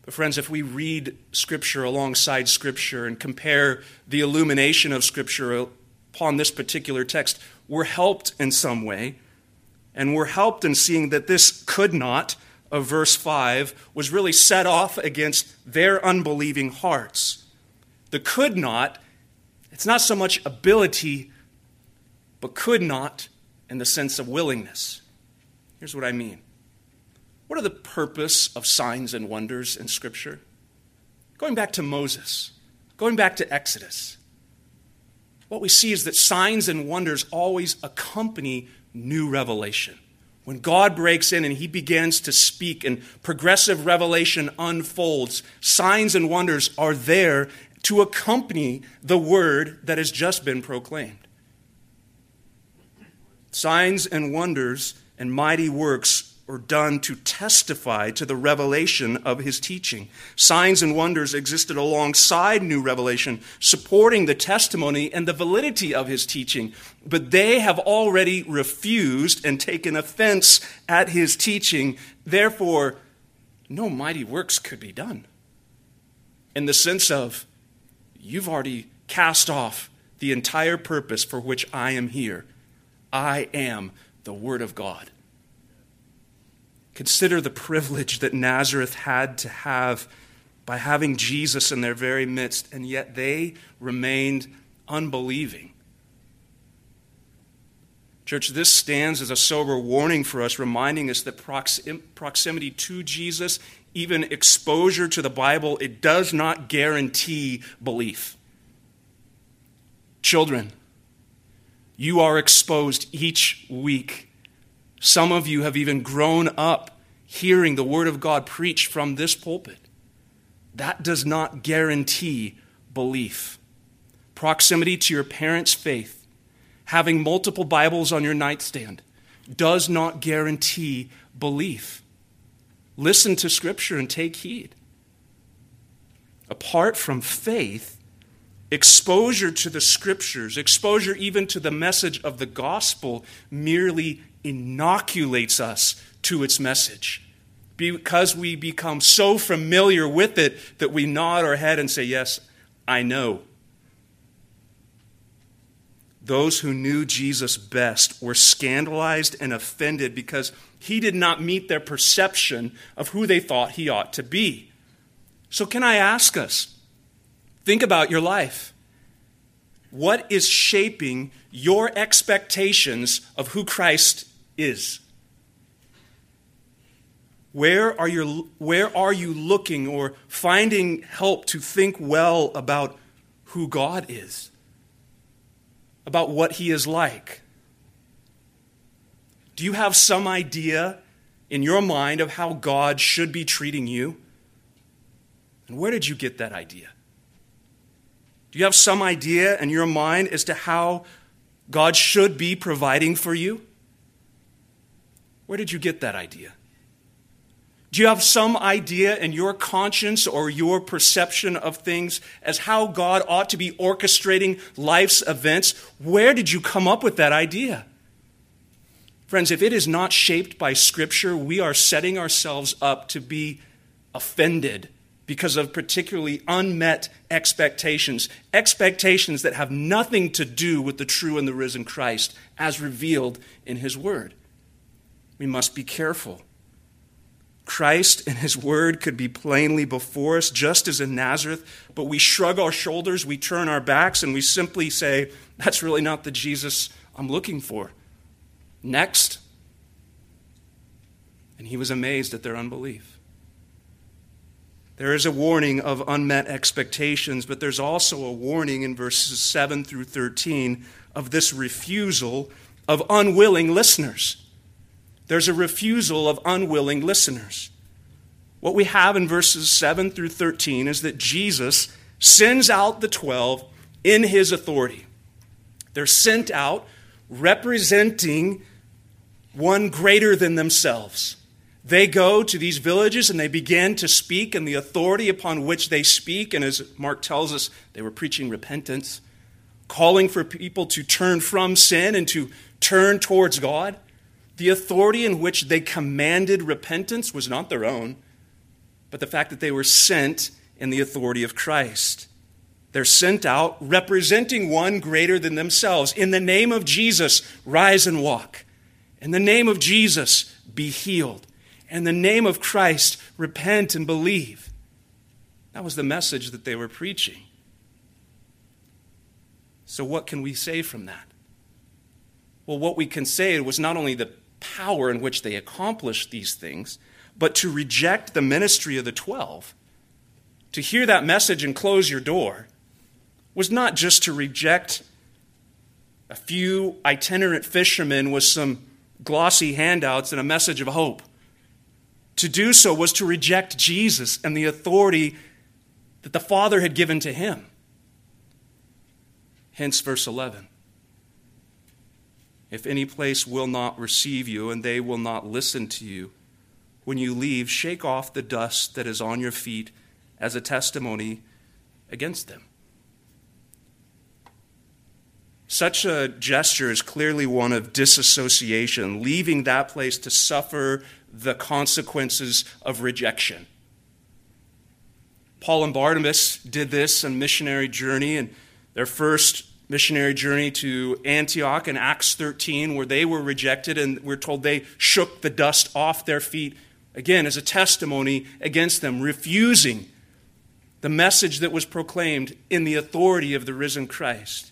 But, 0.04 0.14
friends, 0.14 0.38
if 0.38 0.50
we 0.50 0.62
read 0.62 1.18
Scripture 1.32 1.84
alongside 1.84 2.48
Scripture 2.48 3.06
and 3.06 3.20
compare 3.20 3.82
the 4.08 4.22
illumination 4.22 4.92
of 4.92 5.04
Scripture 5.04 5.68
upon 6.14 6.38
this 6.38 6.52
particular 6.52 7.04
text, 7.04 7.40
we're 7.68 7.86
helped 7.86 8.34
in 8.40 8.52
some 8.52 8.86
way. 8.86 9.16
And 9.96 10.14
we're 10.14 10.26
helped 10.26 10.64
in 10.64 10.76
seeing 10.76 11.10
that 11.10 11.28
this 11.28 11.64
could 11.66 11.94
not, 11.94 12.36
of 12.72 12.86
verse 12.86 13.16
5, 13.16 13.90
was 13.94 14.12
really 14.12 14.32
set 14.32 14.66
off 14.66 14.98
against 15.00 15.56
their 15.66 16.04
unbelieving 16.06 16.70
hearts. 16.70 17.46
The 18.12 18.20
could 18.20 18.58
not, 18.58 19.02
it's 19.72 19.86
not 19.86 20.02
so 20.02 20.16
much 20.16 20.46
ability, 20.46 21.32
but 22.46 22.54
could 22.54 22.84
not 22.84 23.28
in 23.72 23.80
the 23.80 23.86
sense 23.86 24.20
of 24.20 24.28
willingness. 24.28 25.02
Here's 25.80 25.96
what 25.96 26.04
I 26.04 26.12
mean 26.12 26.44
what 27.48 27.58
are 27.58 27.64
the 27.64 27.72
purpose 27.72 28.56
of 28.56 28.68
signs 28.68 29.16
and 29.16 29.28
wonders 29.28 29.76
in 29.76 29.88
Scripture? 29.88 30.42
Going 31.40 31.56
back 31.56 31.72
to 31.72 31.82
Moses, 31.82 32.52
going 32.98 33.16
back 33.16 33.36
to 33.38 33.52
Exodus, 33.52 34.18
what 35.48 35.60
we 35.60 35.68
see 35.68 35.92
is 35.92 36.04
that 36.04 36.16
signs 36.16 36.70
and 36.70 36.88
wonders 36.88 37.26
always 37.32 37.78
accompany 37.82 38.68
new 38.94 39.28
revelation. 39.28 39.98
When 40.44 40.60
God 40.60 40.96
breaks 40.96 41.34
in 41.34 41.46
and 41.46 41.56
he 41.56 41.66
begins 41.66 42.22
to 42.22 42.32
speak 42.32 42.84
and 42.84 43.02
progressive 43.24 43.88
revelation 43.88 44.52
unfolds, 44.60 45.42
signs 45.62 46.14
and 46.14 46.30
wonders 46.30 46.70
are 46.78 46.94
there 46.94 47.50
to 47.82 48.02
accompany 48.02 48.84
the 49.02 49.18
word 49.18 49.80
that 49.86 49.98
has 49.98 50.12
just 50.12 50.46
been 50.46 50.62
proclaimed. 50.62 51.26
Signs 53.56 54.06
and 54.06 54.34
wonders 54.34 54.96
and 55.18 55.32
mighty 55.32 55.70
works 55.70 56.34
or 56.46 56.58
done 56.58 57.00
to 57.00 57.16
testify 57.16 58.12
to 58.12 58.26
the 58.26 58.36
revelation 58.36 59.16
of 59.24 59.40
his 59.40 59.62
teaching. 59.62 60.10
Signs 60.36 60.84
and 60.84 60.94
wonders 60.94 61.34
existed 61.34 61.78
alongside 61.78 62.62
new 62.62 62.82
revelation, 62.82 63.40
supporting 63.62 64.26
the 64.26 64.36
testimony 64.36 65.12
and 65.14 65.26
the 65.26 65.32
validity 65.32 65.96
of 65.96 66.10
his 66.10 66.26
teaching. 66.26 66.74
But 67.06 67.32
they 67.32 67.60
have 67.60 67.80
already 67.80 68.44
refused 68.44 69.46
and 69.46 69.58
taken 69.58 69.96
offense 69.96 70.60
at 70.90 71.08
his 71.08 71.38
teaching. 71.38 71.98
Therefore, 72.26 72.98
no 73.70 73.90
mighty 73.90 74.26
works 74.26 74.60
could 74.60 74.82
be 74.82 74.92
done. 74.92 75.26
In 76.54 76.66
the 76.66 76.74
sense 76.74 77.10
of, 77.10 77.46
you've 78.20 78.50
already 78.50 78.88
cast 79.08 79.50
off 79.50 79.90
the 80.20 80.34
entire 80.34 80.76
purpose 80.78 81.24
for 81.24 81.40
which 81.40 81.66
I 81.74 81.92
am 81.92 82.10
here. 82.10 82.44
I 83.16 83.48
am 83.54 83.94
the 84.26 84.34
Word 84.34 84.62
of 84.62 84.76
God. 84.76 85.10
Consider 86.96 87.40
the 87.40 87.50
privilege 87.50 88.20
that 88.20 88.34
Nazareth 88.34 88.94
had 88.94 89.38
to 89.38 89.48
have 89.48 90.10
by 90.66 90.78
having 90.78 91.16
Jesus 91.16 91.72
in 91.72 91.80
their 91.80 91.94
very 91.94 92.26
midst, 92.26 92.74
and 92.74 92.86
yet 92.86 93.16
they 93.16 93.54
remained 93.80 94.54
unbelieving. 94.90 95.72
Church, 98.26 98.50
this 98.50 98.74
stands 98.74 99.22
as 99.22 99.30
a 99.30 99.36
sober 99.38 99.80
warning 99.80 100.26
for 100.26 100.42
us, 100.42 100.60
reminding 100.60 101.10
us 101.10 101.22
that 101.22 101.38
proxim- 101.38 102.02
proximity 102.16 102.70
to 102.70 103.02
Jesus, 103.02 103.60
even 103.94 104.26
exposure 104.26 105.08
to 105.08 105.22
the 105.22 105.30
Bible, 105.30 105.78
it 105.78 106.02
does 106.02 106.34
not 106.34 106.68
guarantee 106.68 107.64
belief. 107.82 108.36
Children, 110.22 110.74
you 111.98 112.20
are 112.20 112.38
exposed 112.38 113.08
each 113.14 113.66
week 113.70 114.26
some 115.06 115.32
of 115.32 115.46
you 115.46 115.62
have 115.62 115.78
even 115.78 116.02
grown 116.02 116.50
up 116.58 117.00
hearing 117.28 117.76
the 117.76 117.84
Word 117.84 118.08
of 118.08 118.20
God 118.20 118.48
preached 118.48 118.88
from 118.88 119.16
this 119.16 119.36
pulpit. 119.36 119.78
That 120.74 121.04
does 121.04 121.24
not 121.26 121.62
guarantee 121.62 122.58
belief. 122.92 123.60
Proximity 124.34 124.98
to 124.98 125.14
your 125.14 125.24
parents' 125.24 125.76
faith, 125.76 126.26
having 126.86 127.22
multiple 127.22 127.66
Bibles 127.66 128.12
on 128.12 128.24
your 128.24 128.34
nightstand, 128.34 129.04
does 129.56 129.88
not 129.88 130.22
guarantee 130.22 131.12
belief. 131.38 132.02
Listen 132.98 133.36
to 133.36 133.48
Scripture 133.48 134.00
and 134.00 134.10
take 134.10 134.38
heed. 134.38 134.74
Apart 136.50 136.98
from 136.98 137.22
faith, 137.22 137.95
exposure 138.72 139.52
to 139.52 139.70
the 139.70 139.82
Scriptures, 139.82 140.58
exposure 140.58 141.16
even 141.16 141.48
to 141.48 141.60
the 141.60 141.72
message 141.72 142.22
of 142.24 142.38
the 142.38 142.46
gospel, 142.46 143.26
merely 143.52 144.22
inoculates 144.44 145.60
us 145.60 146.02
to 146.24 146.44
its 146.44 146.60
message. 146.60 147.22
Because 147.78 148.36
we 148.36 148.56
become 148.56 149.02
so 149.02 149.38
familiar 149.38 150.08
with 150.08 150.38
it 150.38 150.58
that 150.78 150.92
we 150.92 151.06
nod 151.06 151.44
our 151.44 151.58
head 151.58 151.78
and 151.78 151.92
say, 151.92 152.04
Yes, 152.04 152.40
I 152.88 153.04
know. 153.04 153.42
Those 156.22 156.62
who 156.62 156.74
knew 156.74 157.06
Jesus 157.06 157.56
best 157.56 158.20
were 158.22 158.34
scandalized 158.34 159.36
and 159.40 159.54
offended 159.54 160.16
because 160.16 160.52
he 160.80 161.00
did 161.00 161.14
not 161.14 161.42
meet 161.42 161.68
their 161.68 161.80
perception 161.80 162.72
of 162.98 163.10
who 163.10 163.28
they 163.28 163.40
thought 163.40 163.72
he 163.72 163.90
ought 163.90 164.12
to 164.14 164.24
be. 164.24 164.72
So, 165.52 165.68
can 165.68 165.84
I 165.84 165.98
ask 165.98 166.36
us, 166.36 166.75
think 167.66 167.84
about 167.84 168.10
your 168.10 168.22
life. 168.22 168.74
What 169.92 170.26
is 170.30 170.48
shaping 170.48 171.32
your 171.56 171.90
expectations 171.96 173.22
of 173.38 173.50
who 173.50 173.64
Christ 173.64 174.28
is. 174.58 175.00
Where 177.54 177.98
are, 178.00 178.10
you, 178.10 178.50
where 178.58 178.96
are 178.96 179.14
you 179.14 179.34
looking 179.34 179.88
or 179.88 180.16
finding 180.28 181.04
help 181.04 181.46
to 181.46 181.60
think 181.60 181.96
well 181.98 182.52
about 182.54 183.00
who 183.46 183.70
God 183.70 184.08
is? 184.10 184.52
About 186.06 186.30
what 186.30 186.54
He 186.54 186.72
is 186.72 186.86
like? 186.86 187.42
Do 189.56 189.64
you 189.64 189.72
have 189.72 189.96
some 189.96 190.28
idea 190.28 191.00
in 191.50 191.64
your 191.64 191.82
mind 191.82 192.20
of 192.20 192.32
how 192.32 192.52
God 192.52 193.00
should 193.00 193.32
be 193.32 193.46
treating 193.46 193.88
you? 193.88 194.18
And 195.70 195.78
where 195.78 195.92
did 195.92 196.06
you 196.06 196.16
get 196.16 196.38
that 196.40 196.52
idea? 196.52 196.90
Do 198.56 198.60
you 198.60 198.64
have 198.64 198.74
some 198.74 199.02
idea 199.02 199.60
in 199.60 199.70
your 199.70 199.86
mind 199.86 200.30
as 200.30 200.46
to 200.46 200.54
how 200.54 201.04
God 201.70 201.94
should 201.94 202.38
be 202.38 202.56
providing 202.56 203.18
for 203.18 203.34
you? 203.34 203.60
Where 205.46 205.58
did 205.58 205.74
you 205.74 205.78
get 205.78 206.00
that 206.00 206.16
idea? 206.16 206.54
Do 207.92 208.02
you 208.02 208.08
have 208.08 208.24
some 208.24 208.56
idea 208.56 209.18
in 209.18 209.34
your 209.34 209.54
conscience 209.54 210.26
or 210.26 210.50
your 210.50 210.80
perception 210.80 211.58
of 211.58 211.76
things 211.76 212.22
as 212.42 212.60
how 212.60 212.88
God 212.88 213.24
ought 213.28 213.50
to 213.50 213.58
be 213.58 213.72
orchestrating 213.72 214.62
life's 214.78 215.22
events? 215.28 215.74
Where 216.00 216.34
did 216.34 216.50
you 216.50 216.62
come 216.62 216.88
up 216.88 217.04
with 217.04 217.18
that 217.18 217.34
idea? 217.34 217.86
Friends, 219.28 219.52
if 219.52 219.62
it 219.62 219.74
is 219.74 219.86
not 219.86 220.14
shaped 220.14 220.58
by 220.58 220.72
Scripture, 220.72 221.36
we 221.36 221.60
are 221.60 221.74
setting 221.74 222.18
ourselves 222.18 222.74
up 222.82 223.10
to 223.10 223.20
be 223.20 223.60
offended 224.14 224.88
because 225.26 225.58
of 225.58 225.74
particularly 225.74 226.42
unmet 226.48 227.10
expectations, 227.32 228.30
expectations 228.54 229.42
that 229.42 229.54
have 229.54 229.72
nothing 229.72 230.32
to 230.32 230.46
do 230.46 230.82
with 230.82 230.98
the 230.98 231.06
true 231.06 231.38
and 231.38 231.48
the 231.48 231.54
risen 231.54 231.84
Christ 231.84 232.36
as 232.58 232.80
revealed 232.80 233.40
in 233.66 233.78
His 233.78 233.98
Word 233.98 234.34
we 235.38 235.46
must 235.46 235.76
be 235.76 235.84
careful. 235.84 236.42
Christ 237.66 238.28
and 238.28 238.38
his 238.38 238.56
word 238.56 239.02
could 239.02 239.18
be 239.18 239.28
plainly 239.28 239.86
before 239.86 240.38
us, 240.38 240.52
just 240.52 240.88
as 240.88 241.02
in 241.02 241.16
Nazareth, 241.16 241.66
but 241.96 242.04
we 242.04 242.20
shrug 242.20 242.60
our 242.60 242.72
shoulders, 242.72 243.26
we 243.26 243.38
turn 243.38 243.68
our 243.68 243.82
backs, 243.82 244.22
and 244.22 244.34
we 244.34 244.42
simply 244.42 244.90
say, 244.90 245.32
That's 245.58 245.82
really 245.82 246.02
not 246.02 246.24
the 246.24 246.32
Jesus 246.32 246.90
I'm 247.16 247.28
looking 247.28 247.60
for. 247.60 247.92
Next. 248.84 249.40
And 251.58 251.68
he 251.68 251.78
was 251.78 251.90
amazed 251.90 252.34
at 252.34 252.44
their 252.44 252.56
unbelief. 252.56 253.15
There 254.98 255.14
is 255.14 255.26
a 255.26 255.32
warning 255.32 255.82
of 255.82 256.08
unmet 256.08 256.48
expectations, 256.48 257.46
but 257.46 257.60
there's 257.60 257.80
also 257.80 258.24
a 258.24 258.32
warning 258.32 258.84
in 258.84 258.96
verses 258.96 259.42
7 259.42 259.84
through 259.84 260.06
13 260.06 260.86
of 261.14 261.32
this 261.32 261.52
refusal 261.52 262.50
of 262.88 263.04
unwilling 263.10 263.74
listeners. 263.74 264.46
There's 265.28 265.48
a 265.48 265.54
refusal 265.54 266.30
of 266.30 266.40
unwilling 266.46 267.02
listeners. 267.02 267.72
What 268.60 268.76
we 268.76 268.86
have 268.86 269.16
in 269.16 269.28
verses 269.28 269.70
7 269.70 270.12
through 270.12 270.30
13 270.30 270.88
is 270.88 271.02
that 271.02 271.18
Jesus 271.18 271.96
sends 272.20 272.70
out 272.70 273.02
the 273.02 273.08
12 273.08 273.66
in 274.04 274.24
his 274.24 274.52
authority. 274.52 275.06
They're 275.94 276.06
sent 276.06 276.52
out 276.52 276.88
representing 277.30 278.62
one 279.54 279.90
greater 279.90 280.36
than 280.36 280.56
themselves. 280.56 281.38
They 281.88 282.08
go 282.08 282.42
to 282.42 282.58
these 282.58 282.80
villages 282.80 283.30
and 283.30 283.40
they 283.40 283.48
begin 283.48 283.96
to 283.98 284.08
speak, 284.08 284.56
and 284.56 284.68
the 284.68 284.74
authority 284.74 285.30
upon 285.30 285.66
which 285.66 285.90
they 285.90 286.02
speak, 286.02 286.54
and 286.56 286.64
as 286.64 286.82
Mark 286.98 287.22
tells 287.22 287.54
us, 287.54 287.70
they 287.94 288.02
were 288.02 288.10
preaching 288.10 288.50
repentance, 288.50 289.22
calling 289.88 290.28
for 290.28 290.44
people 290.44 290.88
to 290.88 291.04
turn 291.04 291.42
from 291.42 291.76
sin 291.76 292.16
and 292.16 292.28
to 292.30 292.50
turn 292.80 293.20
towards 293.20 293.60
God. 293.60 293.98
The 294.58 294.70
authority 294.70 295.26
in 295.26 295.40
which 295.40 295.64
they 295.68 295.80
commanded 295.80 296.64
repentance 296.64 297.36
was 297.36 297.48
not 297.48 297.70
their 297.70 297.86
own, 297.86 298.16
but 299.12 299.20
the 299.20 299.28
fact 299.28 299.52
that 299.52 299.60
they 299.60 299.72
were 299.72 299.84
sent 299.84 300.50
in 300.78 300.90
the 300.90 301.02
authority 301.02 301.44
of 301.44 301.54
Christ. 301.54 302.28
They're 302.94 303.06
sent 303.06 303.46
out 303.46 303.78
representing 303.80 304.70
one 304.70 305.00
greater 305.00 305.38
than 305.38 305.56
themselves. 305.56 306.14
In 306.14 306.32
the 306.32 306.40
name 306.40 306.72
of 306.72 306.86
Jesus, 306.86 307.42
rise 307.66 308.08
and 308.08 308.24
walk. 308.24 308.66
In 309.22 309.32
the 309.32 309.40
name 309.40 309.68
of 309.68 309.80
Jesus, 309.80 310.46
be 310.74 310.90
healed. 310.90 311.45
In 311.90 312.04
the 312.04 312.14
name 312.14 312.46
of 312.46 312.60
Christ, 312.60 313.22
repent 313.38 313.96
and 313.96 314.08
believe. 314.08 314.70
That 315.74 315.84
was 315.84 315.96
the 315.96 316.04
message 316.04 316.52
that 316.52 316.66
they 316.66 316.76
were 316.76 316.88
preaching. 316.88 317.44
So, 319.86 320.04
what 320.04 320.26
can 320.26 320.42
we 320.42 320.54
say 320.54 320.82
from 320.82 321.06
that? 321.06 321.28
Well, 322.66 322.80
what 322.80 322.98
we 322.98 323.06
can 323.06 323.26
say 323.26 323.60
was 323.60 323.80
not 323.80 323.98
only 323.98 324.16
the 324.16 324.32
power 324.60 325.12
in 325.12 325.22
which 325.22 325.44
they 325.44 325.56
accomplished 325.56 326.32
these 326.32 326.56
things, 326.56 326.98
but 327.38 327.54
to 327.56 327.72
reject 327.72 328.34
the 328.34 328.42
ministry 328.42 328.98
of 328.98 329.06
the 329.06 329.12
twelve, 329.12 329.76
to 330.72 330.82
hear 330.82 331.06
that 331.06 331.24
message 331.24 331.64
and 331.64 331.76
close 331.76 332.10
your 332.10 332.20
door, 332.20 332.68
was 333.54 333.70
not 333.70 333.96
just 333.96 334.24
to 334.24 334.34
reject 334.34 335.04
a 336.30 336.36
few 336.36 336.96
itinerant 337.06 337.64
fishermen 337.64 338.32
with 338.32 338.44
some 338.44 338.82
glossy 339.24 339.74
handouts 339.74 340.32
and 340.32 340.42
a 340.42 340.44
message 340.44 340.82
of 340.82 340.88
hope. 340.88 341.22
To 342.38 342.50
do 342.50 342.74
so 342.74 342.94
was 342.94 343.14
to 343.14 343.26
reject 343.26 343.78
Jesus 343.78 344.40
and 344.44 344.56
the 344.56 344.66
authority 344.66 345.36
that 346.24 346.34
the 346.34 346.40
Father 346.40 346.82
had 346.82 346.96
given 346.96 347.20
to 347.22 347.32
him. 347.32 347.68
Hence, 349.72 350.02
verse 350.02 350.28
11. 350.28 350.68
If 352.72 352.86
any 352.86 353.06
place 353.06 353.46
will 353.46 353.68
not 353.68 354.00
receive 354.00 354.48
you 354.48 354.70
and 354.70 354.84
they 354.84 355.00
will 355.00 355.18
not 355.18 355.46
listen 355.46 355.88
to 355.88 356.06
you, 356.06 356.32
when 357.04 357.18
you 357.18 357.34
leave, 357.34 357.70
shake 357.70 358.04
off 358.04 358.34
the 358.34 358.42
dust 358.42 358.96
that 358.96 359.06
is 359.06 359.22
on 359.22 359.40
your 359.40 359.52
feet 359.52 359.92
as 360.40 360.56
a 360.56 360.62
testimony 360.62 361.42
against 362.12 362.48
them. 362.48 362.64
Such 365.68 366.06
a 366.06 366.28
gesture 366.28 366.92
is 366.92 367.02
clearly 367.02 367.46
one 367.46 367.72
of 367.72 367.94
disassociation, 367.94 369.22
leaving 369.22 369.64
that 369.64 369.88
place 369.88 370.18
to 370.20 370.30
suffer 370.30 371.04
the 371.44 371.54
consequences 371.54 372.66
of 372.82 373.02
rejection. 373.02 373.68
Paul 375.60 375.84
and 375.84 375.94
Barnabas 375.94 376.58
did 376.58 376.92
this 376.92 377.24
on 377.24 377.40
missionary 377.40 377.88
journey, 377.88 378.38
and 378.38 378.54
their 378.94 379.06
first 379.06 379.66
missionary 379.90 380.34
journey 380.34 380.72
to 380.72 381.20
Antioch 381.26 381.88
in 381.88 381.98
Acts 381.98 382.36
13, 382.36 382.96
where 382.96 383.06
they 383.06 383.26
were 383.26 383.42
rejected, 383.42 383.98
and 383.98 384.20
we're 384.20 384.36
told 384.36 384.64
they 384.64 384.86
shook 384.98 385.42
the 385.42 385.50
dust 385.50 385.90
off 385.96 386.26
their 386.26 386.40
feet, 386.40 386.78
again, 387.14 387.46
as 387.46 387.58
a 387.58 387.62
testimony 387.62 388.46
against 388.62 389.02
them, 389.02 389.22
refusing 389.22 390.10
the 391.02 391.10
message 391.10 391.60
that 391.60 391.72
was 391.72 391.86
proclaimed 391.86 392.56
in 392.70 392.84
the 392.84 392.96
authority 392.96 393.54
of 393.54 393.66
the 393.66 393.74
risen 393.74 394.08
Christ. 394.08 394.72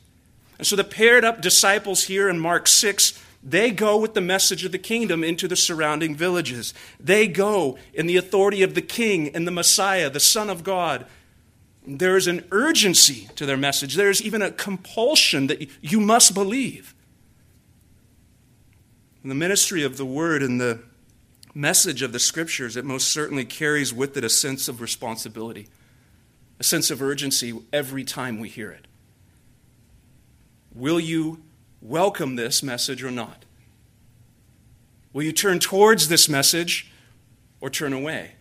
And 0.58 0.65
so 0.65 0.76
the 0.76 0.84
paired 0.84 1.26
up 1.26 1.41
disciples 1.41 2.04
here 2.04 2.30
in 2.30 2.39
Mark 2.39 2.67
6 2.67 3.19
they 3.43 3.71
go 3.71 3.97
with 3.97 4.13
the 4.13 4.21
message 4.21 4.63
of 4.63 4.71
the 4.71 4.77
kingdom 4.77 5.23
into 5.23 5.49
the 5.49 5.58
surrounding 5.58 6.15
villages. 6.15 6.73
They 6.97 7.27
go 7.27 7.77
in 7.93 8.08
the 8.08 8.15
authority 8.15 8.63
of 8.63 8.73
the 8.73 8.82
king 8.82 9.36
and 9.36 9.45
the 9.45 9.51
Messiah, 9.51 10.10
the 10.10 10.21
Son 10.21 10.49
of 10.49 10.63
God. 10.63 11.06
There 11.86 12.15
is 12.15 12.27
an 12.27 12.45
urgency 12.51 13.27
to 13.36 13.45
their 13.45 13.58
message. 13.58 13.95
There 13.95 14.10
is 14.10 14.21
even 14.21 14.41
a 14.41 14.49
compulsion 14.49 15.47
that 15.47 15.67
you 15.82 15.99
must 15.99 16.34
believe. 16.34 16.95
The 19.25 19.36
ministry 19.36 19.84
of 19.84 19.97
the 19.97 20.06
word 20.06 20.41
and 20.41 20.60
the 20.60 20.79
message 21.53 22.01
of 22.01 22.13
the 22.13 22.19
scriptures, 22.19 22.77
it 22.77 22.86
most 22.86 23.12
certainly 23.12 23.45
carries 23.45 23.93
with 23.93 24.15
it 24.15 24.23
a 24.23 24.29
sense 24.29 24.69
of 24.69 24.79
responsibility, 24.79 25.67
a 26.60 26.63
sense 26.63 26.89
of 26.89 27.01
urgency 27.01 27.53
every 27.73 28.06
time 28.06 28.39
we 28.39 28.47
hear 28.47 28.71
it. 28.71 28.88
Will 30.73 30.99
you 30.99 31.43
welcome 31.84 32.36
this 32.36 32.63
message 32.63 33.04
or 33.04 33.12
not? 33.12 33.46
Will 35.12 35.24
you 35.24 35.32
turn 35.32 35.60
towards 35.60 36.08
this 36.08 36.28
message 36.28 36.91
or 37.62 37.69
turn 37.69 37.93
away? 37.93 38.32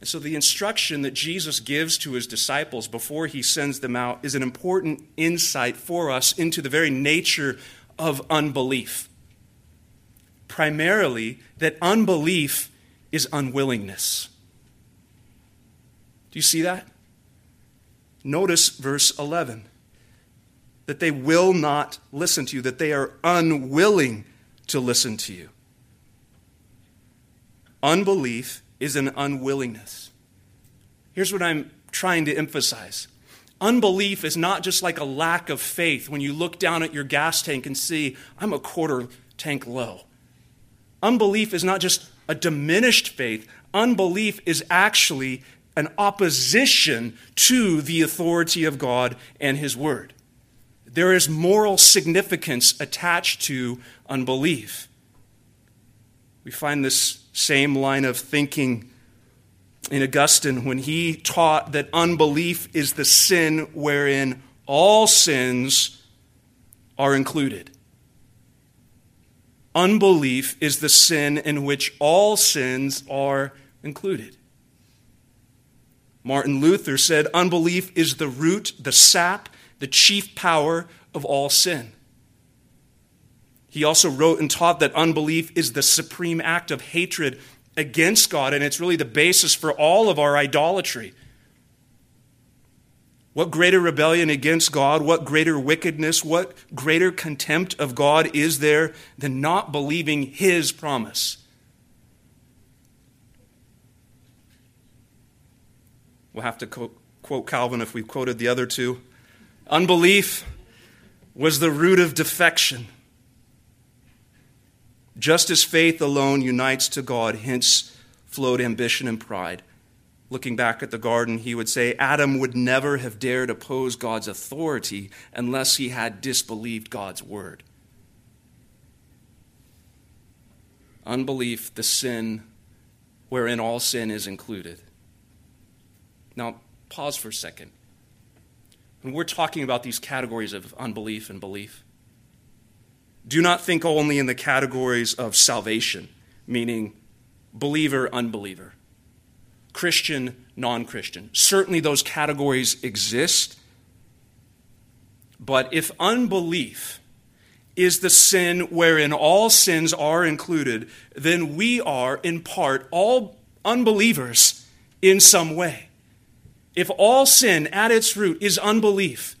And 0.00 0.08
so, 0.08 0.18
the 0.18 0.34
instruction 0.34 1.02
that 1.02 1.14
Jesus 1.14 1.60
gives 1.60 1.96
to 1.98 2.12
his 2.12 2.26
disciples 2.26 2.86
before 2.86 3.26
he 3.26 3.42
sends 3.42 3.80
them 3.80 3.96
out 3.96 4.20
is 4.22 4.34
an 4.34 4.42
important 4.42 5.02
insight 5.16 5.76
for 5.76 6.10
us 6.10 6.32
into 6.38 6.60
the 6.60 6.68
very 6.68 6.90
nature 6.90 7.58
of 7.98 8.24
unbelief. 8.28 9.08
Primarily, 10.46 11.40
that 11.56 11.78
unbelief 11.80 12.70
is 13.10 13.26
unwillingness. 13.32 14.28
Do 16.30 16.38
you 16.38 16.42
see 16.42 16.62
that? 16.62 16.86
Notice 18.22 18.68
verse 18.68 19.16
11 19.18 19.64
that 20.86 21.00
they 21.00 21.10
will 21.10 21.52
not 21.52 21.98
listen 22.12 22.46
to 22.46 22.56
you, 22.56 22.62
that 22.62 22.78
they 22.78 22.92
are 22.92 23.12
unwilling 23.22 24.24
to 24.66 24.80
listen 24.80 25.16
to 25.16 25.32
you. 25.32 25.48
Unbelief 27.82 28.62
is 28.80 28.96
an 28.96 29.12
unwillingness. 29.16 30.10
Here's 31.12 31.32
what 31.32 31.42
I'm 31.42 31.70
trying 31.90 32.24
to 32.24 32.34
emphasize 32.34 33.08
unbelief 33.60 34.24
is 34.24 34.36
not 34.36 34.62
just 34.62 34.82
like 34.82 34.98
a 34.98 35.04
lack 35.04 35.48
of 35.48 35.60
faith 35.60 36.08
when 36.08 36.20
you 36.20 36.32
look 36.32 36.58
down 36.58 36.82
at 36.82 36.92
your 36.92 37.04
gas 37.04 37.40
tank 37.40 37.64
and 37.64 37.78
see, 37.78 38.16
I'm 38.38 38.52
a 38.52 38.58
quarter 38.58 39.08
tank 39.38 39.66
low. 39.66 40.02
Unbelief 41.02 41.54
is 41.54 41.64
not 41.64 41.80
just 41.80 42.06
a 42.28 42.34
diminished 42.34 43.10
faith, 43.10 43.46
unbelief 43.72 44.40
is 44.44 44.64
actually 44.68 45.42
an 45.76 45.88
opposition 45.96 47.16
to 47.36 47.80
the 47.80 48.02
authority 48.02 48.64
of 48.64 48.78
God 48.78 49.16
and 49.40 49.56
His 49.56 49.76
Word 49.76 50.13
there 50.94 51.12
is 51.12 51.28
moral 51.28 51.76
significance 51.76 52.80
attached 52.80 53.42
to 53.42 53.80
unbelief. 54.08 54.88
We 56.44 56.52
find 56.52 56.84
this 56.84 57.24
same 57.32 57.74
line 57.74 58.04
of 58.04 58.16
thinking 58.16 58.90
in 59.90 60.02
Augustine 60.02 60.64
when 60.64 60.78
he 60.78 61.16
taught 61.16 61.72
that 61.72 61.88
unbelief 61.92 62.68
is 62.74 62.92
the 62.92 63.04
sin 63.04 63.68
wherein 63.74 64.42
all 64.66 65.06
sins 65.06 66.02
are 66.96 67.14
included. 67.14 67.70
Unbelief 69.74 70.56
is 70.60 70.78
the 70.78 70.88
sin 70.88 71.38
in 71.38 71.64
which 71.64 71.92
all 71.98 72.36
sins 72.36 73.02
are 73.10 73.52
included. 73.82 74.36
Martin 76.22 76.60
Luther 76.60 76.96
said 76.96 77.26
unbelief 77.34 77.90
is 77.96 78.16
the 78.16 78.28
root, 78.28 78.72
the 78.78 78.92
sap, 78.92 79.48
the 79.78 79.86
chief 79.86 80.34
power 80.34 80.86
of 81.14 81.24
all 81.24 81.48
sin. 81.48 81.92
He 83.68 83.82
also 83.82 84.08
wrote 84.08 84.38
and 84.38 84.50
taught 84.50 84.78
that 84.80 84.94
unbelief 84.94 85.50
is 85.56 85.72
the 85.72 85.82
supreme 85.82 86.40
act 86.40 86.70
of 86.70 86.80
hatred 86.80 87.40
against 87.76 88.30
God, 88.30 88.54
and 88.54 88.62
it's 88.62 88.78
really 88.78 88.96
the 88.96 89.04
basis 89.04 89.54
for 89.54 89.72
all 89.72 90.08
of 90.08 90.18
our 90.18 90.36
idolatry. 90.36 91.12
What 93.32 93.50
greater 93.50 93.80
rebellion 93.80 94.30
against 94.30 94.70
God, 94.70 95.02
what 95.02 95.24
greater 95.24 95.58
wickedness, 95.58 96.24
what 96.24 96.54
greater 96.72 97.10
contempt 97.10 97.74
of 97.80 97.96
God 97.96 98.30
is 98.32 98.60
there 98.60 98.94
than 99.18 99.40
not 99.40 99.72
believing 99.72 100.26
His 100.26 100.70
promise? 100.70 101.38
We'll 106.32 106.44
have 106.44 106.58
to 106.58 106.90
quote 107.22 107.46
Calvin 107.48 107.80
if 107.80 107.92
we've 107.92 108.06
quoted 108.06 108.38
the 108.38 108.46
other 108.46 108.66
two. 108.66 109.00
Unbelief 109.68 110.44
was 111.34 111.58
the 111.58 111.70
root 111.70 111.98
of 111.98 112.14
defection. 112.14 112.86
Just 115.18 115.50
as 115.50 115.64
faith 115.64 116.00
alone 116.00 116.42
unites 116.42 116.88
to 116.90 117.02
God, 117.02 117.36
hence 117.36 117.96
flowed 118.26 118.60
ambition 118.60 119.08
and 119.08 119.18
pride. 119.20 119.62
Looking 120.28 120.56
back 120.56 120.82
at 120.82 120.90
the 120.90 120.98
garden, 120.98 121.38
he 121.38 121.54
would 121.54 121.68
say 121.68 121.94
Adam 121.94 122.38
would 122.38 122.56
never 122.56 122.96
have 122.98 123.18
dared 123.18 123.50
oppose 123.50 123.94
God's 123.94 124.26
authority 124.26 125.10
unless 125.32 125.76
he 125.76 125.90
had 125.90 126.20
disbelieved 126.20 126.90
God's 126.90 127.22
word. 127.22 127.62
Unbelief, 131.06 131.74
the 131.74 131.82
sin 131.82 132.42
wherein 133.28 133.60
all 133.60 133.80
sin 133.80 134.10
is 134.10 134.26
included. 134.26 134.80
Now, 136.34 136.56
pause 136.88 137.16
for 137.16 137.28
a 137.28 137.32
second. 137.32 137.70
When 139.04 139.12
we're 139.12 139.24
talking 139.24 139.62
about 139.62 139.82
these 139.82 139.98
categories 139.98 140.54
of 140.54 140.72
unbelief 140.78 141.28
and 141.28 141.38
belief, 141.38 141.84
do 143.28 143.42
not 143.42 143.60
think 143.60 143.84
only 143.84 144.18
in 144.18 144.24
the 144.24 144.34
categories 144.34 145.12
of 145.12 145.36
salvation, 145.36 146.08
meaning 146.46 146.94
believer, 147.52 148.08
unbeliever, 148.14 148.72
Christian, 149.74 150.46
non 150.56 150.86
Christian. 150.86 151.28
Certainly 151.34 151.80
those 151.80 152.02
categories 152.02 152.82
exist. 152.82 153.58
But 155.38 155.68
if 155.74 155.90
unbelief 156.00 156.98
is 157.76 158.00
the 158.00 158.08
sin 158.08 158.60
wherein 158.70 159.12
all 159.12 159.50
sins 159.50 159.92
are 159.92 160.24
included, 160.24 160.88
then 161.14 161.56
we 161.56 161.78
are, 161.82 162.16
in 162.22 162.40
part, 162.40 162.88
all 162.90 163.36
unbelievers 163.66 164.66
in 165.02 165.20
some 165.20 165.54
way. 165.56 165.88
If 166.74 166.90
all 166.98 167.26
sin 167.26 167.66
at 167.68 167.90
its 167.90 168.16
root 168.16 168.42
is 168.42 168.58
unbelief, 168.58 169.36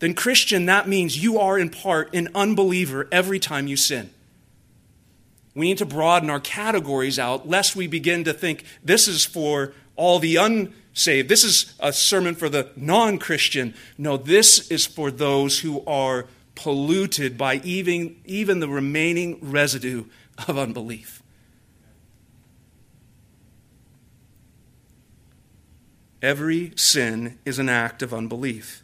then, 0.00 0.14
Christian, 0.14 0.66
that 0.66 0.88
means 0.88 1.22
you 1.22 1.38
are, 1.38 1.58
in 1.58 1.70
part, 1.70 2.14
an 2.14 2.28
unbeliever 2.34 3.08
every 3.10 3.38
time 3.38 3.66
you 3.66 3.76
sin. 3.76 4.10
We 5.54 5.68
need 5.68 5.78
to 5.78 5.86
broaden 5.86 6.30
our 6.30 6.40
categories 6.40 7.18
out 7.18 7.48
lest 7.48 7.76
we 7.76 7.86
begin 7.86 8.24
to 8.24 8.34
think 8.34 8.64
this 8.82 9.06
is 9.08 9.24
for 9.24 9.72
all 9.96 10.18
the 10.18 10.36
unsaved. 10.36 11.28
This 11.28 11.44
is 11.44 11.74
a 11.78 11.92
sermon 11.92 12.34
for 12.34 12.48
the 12.48 12.70
non 12.76 13.18
Christian. 13.18 13.72
No, 13.96 14.16
this 14.16 14.70
is 14.70 14.84
for 14.84 15.10
those 15.10 15.60
who 15.60 15.84
are 15.86 16.26
polluted 16.54 17.38
by 17.38 17.56
even, 17.64 18.16
even 18.24 18.60
the 18.60 18.68
remaining 18.68 19.38
residue 19.40 20.04
of 20.48 20.58
unbelief. 20.58 21.22
Every 26.24 26.72
sin 26.74 27.38
is 27.44 27.58
an 27.58 27.68
act 27.68 28.00
of 28.00 28.14
unbelief. 28.14 28.82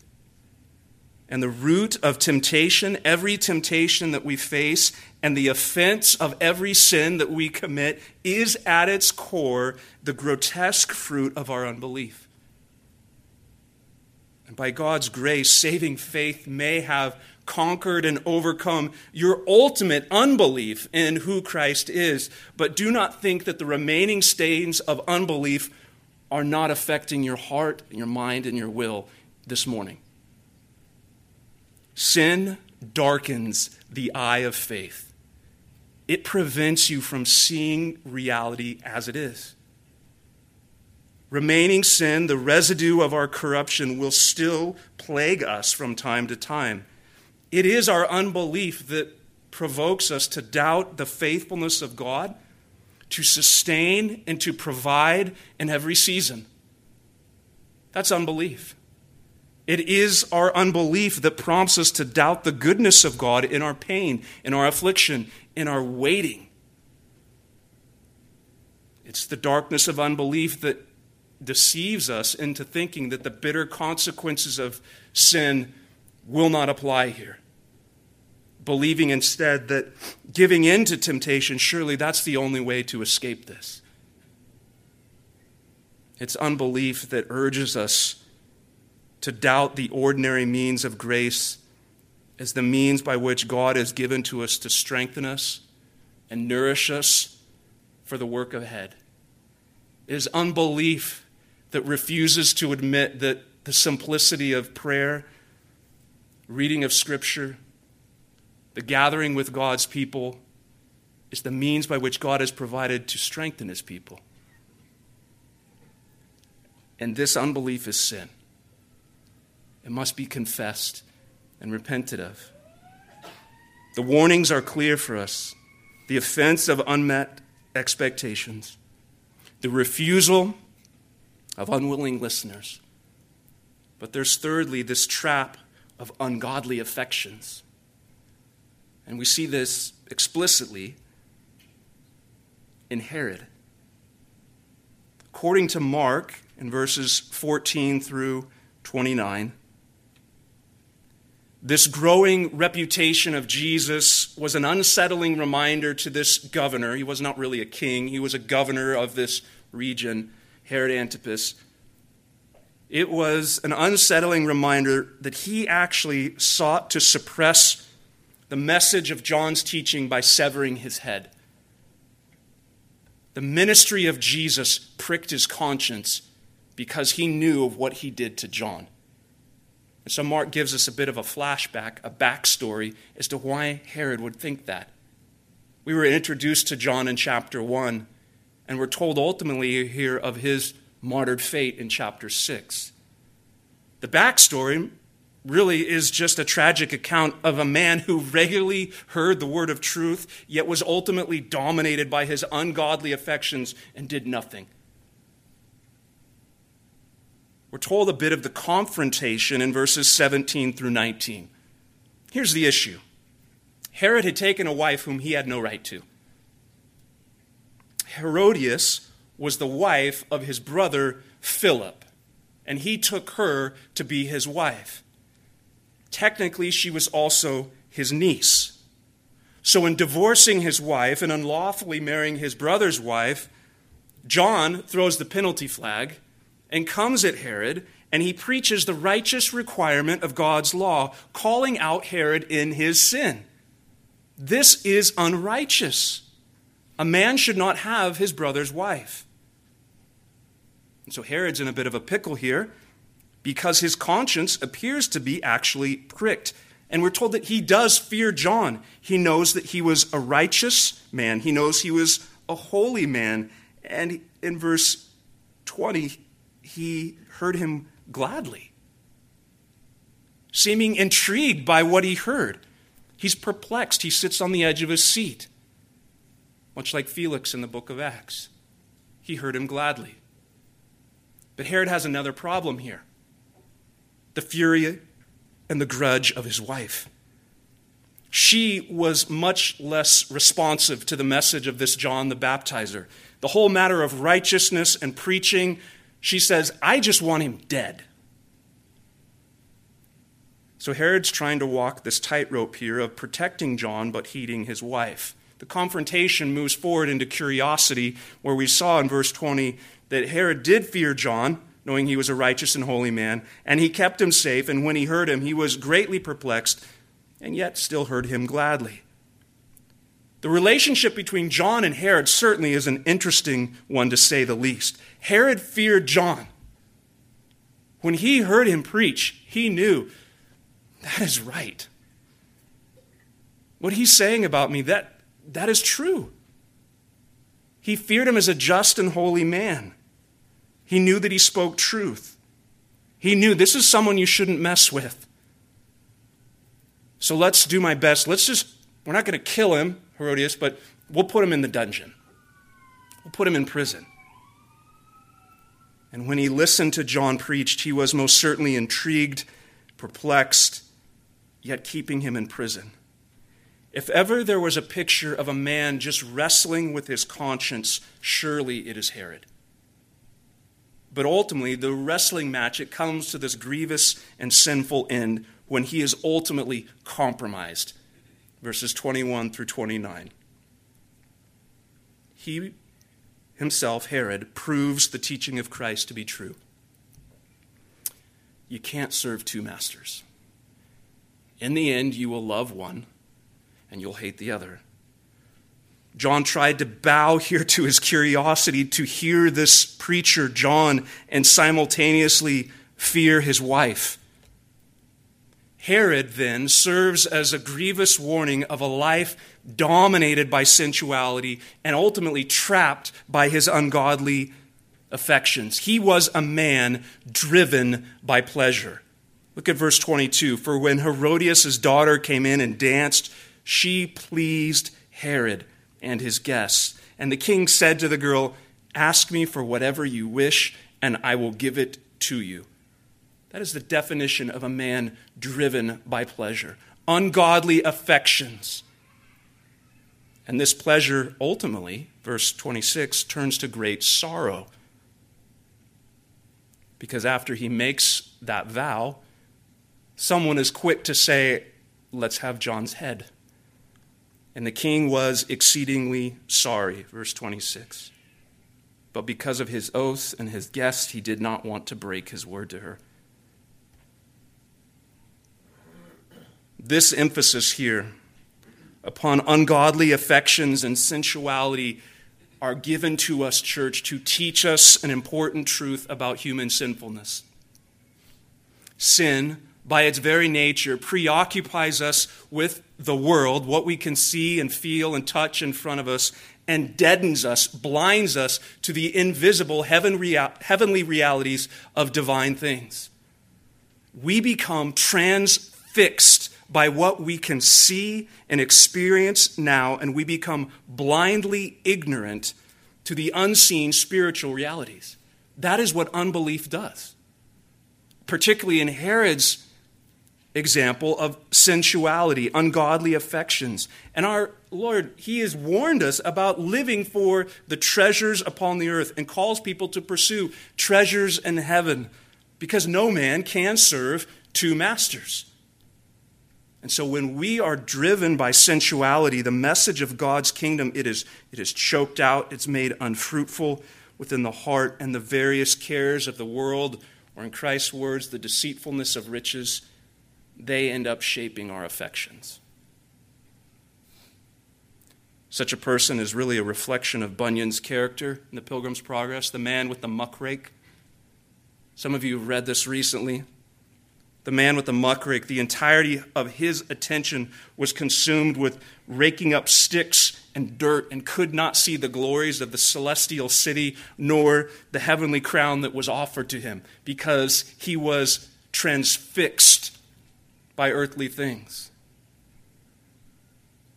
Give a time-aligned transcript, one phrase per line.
[1.26, 6.74] And the root of temptation, every temptation that we face, and the offense of every
[6.74, 12.28] sin that we commit is at its core the grotesque fruit of our unbelief.
[14.46, 21.16] And by God's grace, saving faith may have conquered and overcome your ultimate unbelief in
[21.16, 22.28] who Christ is.
[22.58, 25.70] But do not think that the remaining stains of unbelief
[26.30, 29.08] are not affecting your heart, your mind, and your will
[29.46, 29.98] this morning.
[31.94, 32.56] Sin
[32.94, 35.12] darkens the eye of faith,
[36.08, 39.54] it prevents you from seeing reality as it is.
[41.28, 46.84] Remaining sin, the residue of our corruption, will still plague us from time to time.
[47.52, 49.16] It is our unbelief that
[49.52, 52.34] provokes us to doubt the faithfulness of God
[53.10, 56.46] to sustain and to provide in every season.
[57.92, 58.76] That's unbelief.
[59.66, 63.74] It is our unbelief that prompts us to doubt the goodness of God in our
[63.74, 66.48] pain, in our affliction, in our waiting.
[69.04, 70.86] It's the darkness of unbelief that
[71.42, 74.80] deceives us into thinking that the bitter consequences of
[75.12, 75.72] sin
[76.26, 77.38] will not apply here
[78.64, 79.88] believing instead that
[80.32, 83.82] giving in to temptation, surely that's the only way to escape this.
[86.18, 88.22] It's unbelief that urges us
[89.22, 91.58] to doubt the ordinary means of grace
[92.38, 95.60] as the means by which God has given to us to strengthen us
[96.28, 97.42] and nourish us
[98.04, 98.94] for the work ahead.
[100.06, 101.26] It is unbelief
[101.70, 105.26] that refuses to admit that the simplicity of prayer,
[106.48, 107.58] reading of Scripture,
[108.74, 110.38] the gathering with God's people
[111.30, 114.20] is the means by which God has provided to strengthen his people.
[116.98, 118.28] And this unbelief is sin.
[119.84, 121.02] It must be confessed
[121.60, 122.50] and repented of.
[123.96, 125.54] The warnings are clear for us
[126.08, 127.40] the offense of unmet
[127.74, 128.76] expectations,
[129.60, 130.54] the refusal
[131.56, 132.80] of unwilling listeners.
[133.98, 135.56] But there's thirdly this trap
[135.98, 137.62] of ungodly affections.
[139.10, 140.94] And we see this explicitly
[142.88, 143.44] in Herod.
[145.34, 148.46] According to Mark, in verses 14 through
[148.84, 149.52] 29,
[151.60, 156.94] this growing reputation of Jesus was an unsettling reminder to this governor.
[156.94, 159.42] He was not really a king, he was a governor of this
[159.72, 161.56] region, Herod Antipas.
[162.88, 167.88] It was an unsettling reminder that he actually sought to suppress
[168.50, 171.30] the message of John's teaching by severing his head.
[173.34, 176.22] The ministry of Jesus pricked his conscience
[176.74, 178.88] because he knew of what he did to John.
[180.04, 183.82] And so Mark gives us a bit of a flashback, a backstory as to why
[183.86, 184.88] Herod would think that.
[185.84, 188.08] We were introduced to John in chapter 1,
[188.66, 192.92] and we're told ultimately here of his martyred fate in chapter 6.
[194.00, 194.90] The backstory
[195.44, 199.80] really is just a tragic account of a man who regularly heard the word of
[199.80, 204.66] truth, yet was ultimately dominated by his ungodly affections and did nothing.
[207.70, 211.48] We're told a bit of the confrontation in verses 17 through 19.
[212.32, 212.98] Here's the issue
[213.92, 216.02] Herod had taken a wife whom he had no right to.
[218.16, 222.04] Herodias was the wife of his brother Philip,
[222.66, 225.02] and he took her to be his wife.
[226.10, 228.78] Technically, she was also his niece.
[229.62, 233.48] So, in divorcing his wife and unlawfully marrying his brother's wife,
[234.26, 236.16] John throws the penalty flag
[236.70, 242.06] and comes at Herod, and he preaches the righteous requirement of God's law, calling out
[242.06, 243.44] Herod in his sin.
[244.38, 246.22] This is unrighteous.
[246.98, 249.26] A man should not have his brother's wife.
[251.04, 252.70] And so Herod's in a bit of a pickle here
[253.42, 256.52] because his conscience appears to be actually pricked.
[256.90, 258.82] And we're told that he does fear John.
[259.00, 263.50] He knows that he was a righteous man, he knows he was a holy man.
[263.84, 265.08] And in verse
[265.64, 266.18] 20,
[266.62, 268.72] he heard him gladly,
[270.52, 272.58] seeming intrigued by what he heard.
[273.16, 274.02] He's perplexed.
[274.02, 275.46] He sits on the edge of his seat,
[276.74, 278.48] much like Felix in the book of Acts.
[279.20, 280.16] He heard him gladly.
[281.56, 283.02] But Herod has another problem here
[284.34, 285.00] the fury
[285.68, 287.08] and the grudge of his wife.
[288.30, 293.06] She was much less responsive to the message of this John the Baptizer.
[293.40, 295.78] The whole matter of righteousness and preaching,
[296.20, 298.04] she says, I just want him dead.
[300.78, 305.34] So Herod's trying to walk this tightrope here of protecting John but heeding his wife.
[305.58, 309.76] The confrontation moves forward into curiosity, where we saw in verse 20
[310.08, 311.60] that Herod did fear John,
[311.90, 314.94] knowing he was a righteous and holy man, and he kept him safe, and when
[314.94, 316.86] he heard him, he was greatly perplexed,
[317.40, 319.02] and yet still heard him gladly.
[320.40, 324.98] The relationship between John and Herod certainly is an interesting one to say the least.
[325.18, 326.46] Herod feared John.
[328.02, 330.10] When he heard him preach, he knew
[331.02, 331.88] that is right.
[333.80, 336.30] What he's saying about me, that, that is true.
[337.80, 339.94] He feared him as a just and holy man.
[340.90, 342.36] He knew that he spoke truth.
[343.16, 345.24] He knew this is someone you shouldn't mess with.
[347.20, 348.26] So let's do my best.
[348.26, 348.66] Let's just,
[349.06, 350.00] we're not going to kill him.
[350.18, 352.12] Herodias, but we'll put him in the dungeon.
[353.24, 354.04] We'll put him in prison.
[356.10, 359.44] And when he listened to John preached, he was most certainly intrigued,
[359.96, 360.82] perplexed,
[361.62, 362.90] yet keeping him in prison.
[363.92, 368.88] If ever there was a picture of a man just wrestling with his conscience, surely
[368.88, 369.46] it is Herod.
[371.12, 376.00] But ultimately, the wrestling match, it comes to this grievous and sinful end when he
[376.00, 377.94] is ultimately compromised
[378.62, 380.30] verses 21 through 29.
[382.34, 382.74] He
[383.54, 386.54] himself, Herod, proves the teaching of Christ to be true.
[388.68, 390.22] You can't serve two masters.
[391.58, 393.06] In the end, you will love one
[393.90, 394.80] and you'll hate the other.
[396.16, 402.70] John tried to bow here to his curiosity to hear this preacher, John, and simultaneously
[402.96, 404.18] fear his wife.
[405.78, 409.34] Herod then serves as a grievous warning of a life
[409.76, 414.52] dominated by sensuality and ultimately trapped by his ungodly
[415.10, 415.78] affections.
[415.78, 419.00] He was a man driven by pleasure.
[419.56, 420.58] Look at verse 22.
[420.58, 423.32] For when Herodias' daughter came in and danced,
[423.64, 425.64] she pleased Herod
[426.02, 427.00] and his guests.
[427.18, 428.54] And the king said to the girl,
[428.94, 432.66] Ask me for whatever you wish, and I will give it to you.
[433.50, 438.82] That is the definition of a man driven by pleasure, ungodly affections.
[440.46, 444.66] And this pleasure ultimately, verse 26, turns to great sorrow.
[446.98, 449.16] Because after he makes that vow,
[450.16, 451.64] someone is quick to say,
[452.12, 453.26] Let's have John's head.
[454.54, 458.10] And the king was exceedingly sorry, verse 26.
[459.12, 462.46] But because of his oath and his guest, he did not want to break his
[462.46, 462.98] word to her.
[466.90, 468.12] this emphasis here
[469.04, 472.00] upon ungodly affections and sensuality
[472.60, 477.42] are given to us, church, to teach us an important truth about human sinfulness.
[478.98, 479.56] Sin,
[479.86, 485.14] by its very nature, preoccupies us with the world, what we can see and feel
[485.14, 486.32] and touch in front of us,
[486.68, 493.10] and deadens us, blinds us to the invisible heavenly realities of divine things.
[494.22, 501.78] We become transfixed by what we can see and experience now, and we become blindly
[501.84, 502.54] ignorant
[503.04, 505.16] to the unseen spiritual realities.
[505.58, 507.14] That is what unbelief does.
[508.26, 509.66] Particularly in Herod's
[510.54, 513.88] example of sensuality, ungodly affections.
[514.14, 519.12] And our Lord, He has warned us about living for the treasures upon the earth
[519.16, 522.10] and calls people to pursue treasures in heaven
[522.58, 525.46] because no man can serve two masters.
[526.82, 531.24] And so when we are driven by sensuality, the message of God's kingdom, it is,
[531.52, 533.82] it is choked out, it's made unfruitful
[534.16, 537.02] within the heart, and the various cares of the world,
[537.36, 539.82] or in Christ's words, the deceitfulness of riches,
[540.66, 542.60] they end up shaping our affections.
[545.48, 549.58] Such a person is really a reflection of Bunyan's character in The Pilgrim's Progress, the
[549.58, 550.66] man with the muckrake.
[551.96, 553.42] Some of you have read this recently.
[554.44, 559.68] The man with the muckrake, the entirety of his attention was consumed with raking up
[559.68, 565.00] sticks and dirt and could not see the glories of the celestial city nor the
[565.00, 569.99] heavenly crown that was offered to him because he was transfixed
[570.80, 571.90] by earthly things.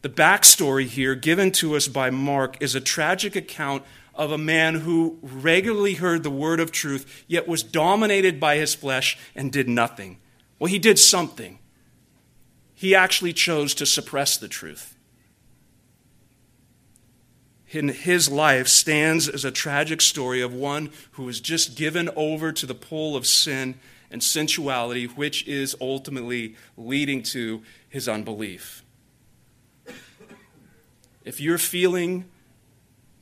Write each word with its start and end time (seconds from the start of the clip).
The 0.02 0.10
backstory 0.10 0.86
here, 0.86 1.16
given 1.16 1.50
to 1.54 1.78
us 1.78 1.88
by 1.88 2.10
Mark, 2.10 2.62
is 2.62 2.76
a 2.76 2.82
tragic 2.82 3.38
account 3.38 3.84
of 4.14 4.34
a 4.34 4.38
man 4.38 4.82
who 4.82 5.18
regularly 5.22 5.94
heard 5.94 6.24
the 6.24 6.30
word 6.30 6.60
of 6.60 6.74
truth, 6.74 7.24
yet 7.26 7.48
was 7.48 7.64
dominated 7.64 8.38
by 8.38 8.58
his 8.58 8.76
flesh 8.76 9.18
and 9.34 9.50
did 9.50 9.70
nothing. 9.70 10.18
Well, 10.60 10.70
he 10.70 10.78
did 10.78 11.00
something. 11.00 11.58
He 12.76 12.94
actually 12.94 13.32
chose 13.32 13.74
to 13.76 13.86
suppress 13.86 14.36
the 14.36 14.50
truth. 14.50 14.98
In 17.70 17.88
his 17.88 18.28
life 18.28 18.68
stands 18.68 19.30
as 19.30 19.46
a 19.46 19.52
tragic 19.52 20.02
story 20.02 20.42
of 20.42 20.54
one 20.54 20.92
who 21.12 21.24
was 21.24 21.40
just 21.40 21.78
given 21.78 22.10
over 22.18 22.52
to 22.52 22.66
the 22.66 22.76
pull 22.76 23.16
of 23.16 23.26
sin 23.26 23.76
and 24.14 24.24
sensuality, 24.24 25.06
which 25.06 25.46
is 25.48 25.76
ultimately 25.82 26.56
leading 26.78 27.24
to 27.24 27.64
his 27.90 28.08
unbelief. 28.08 28.84
If 31.26 31.42
you're 31.42 31.58
feeling 31.58 32.26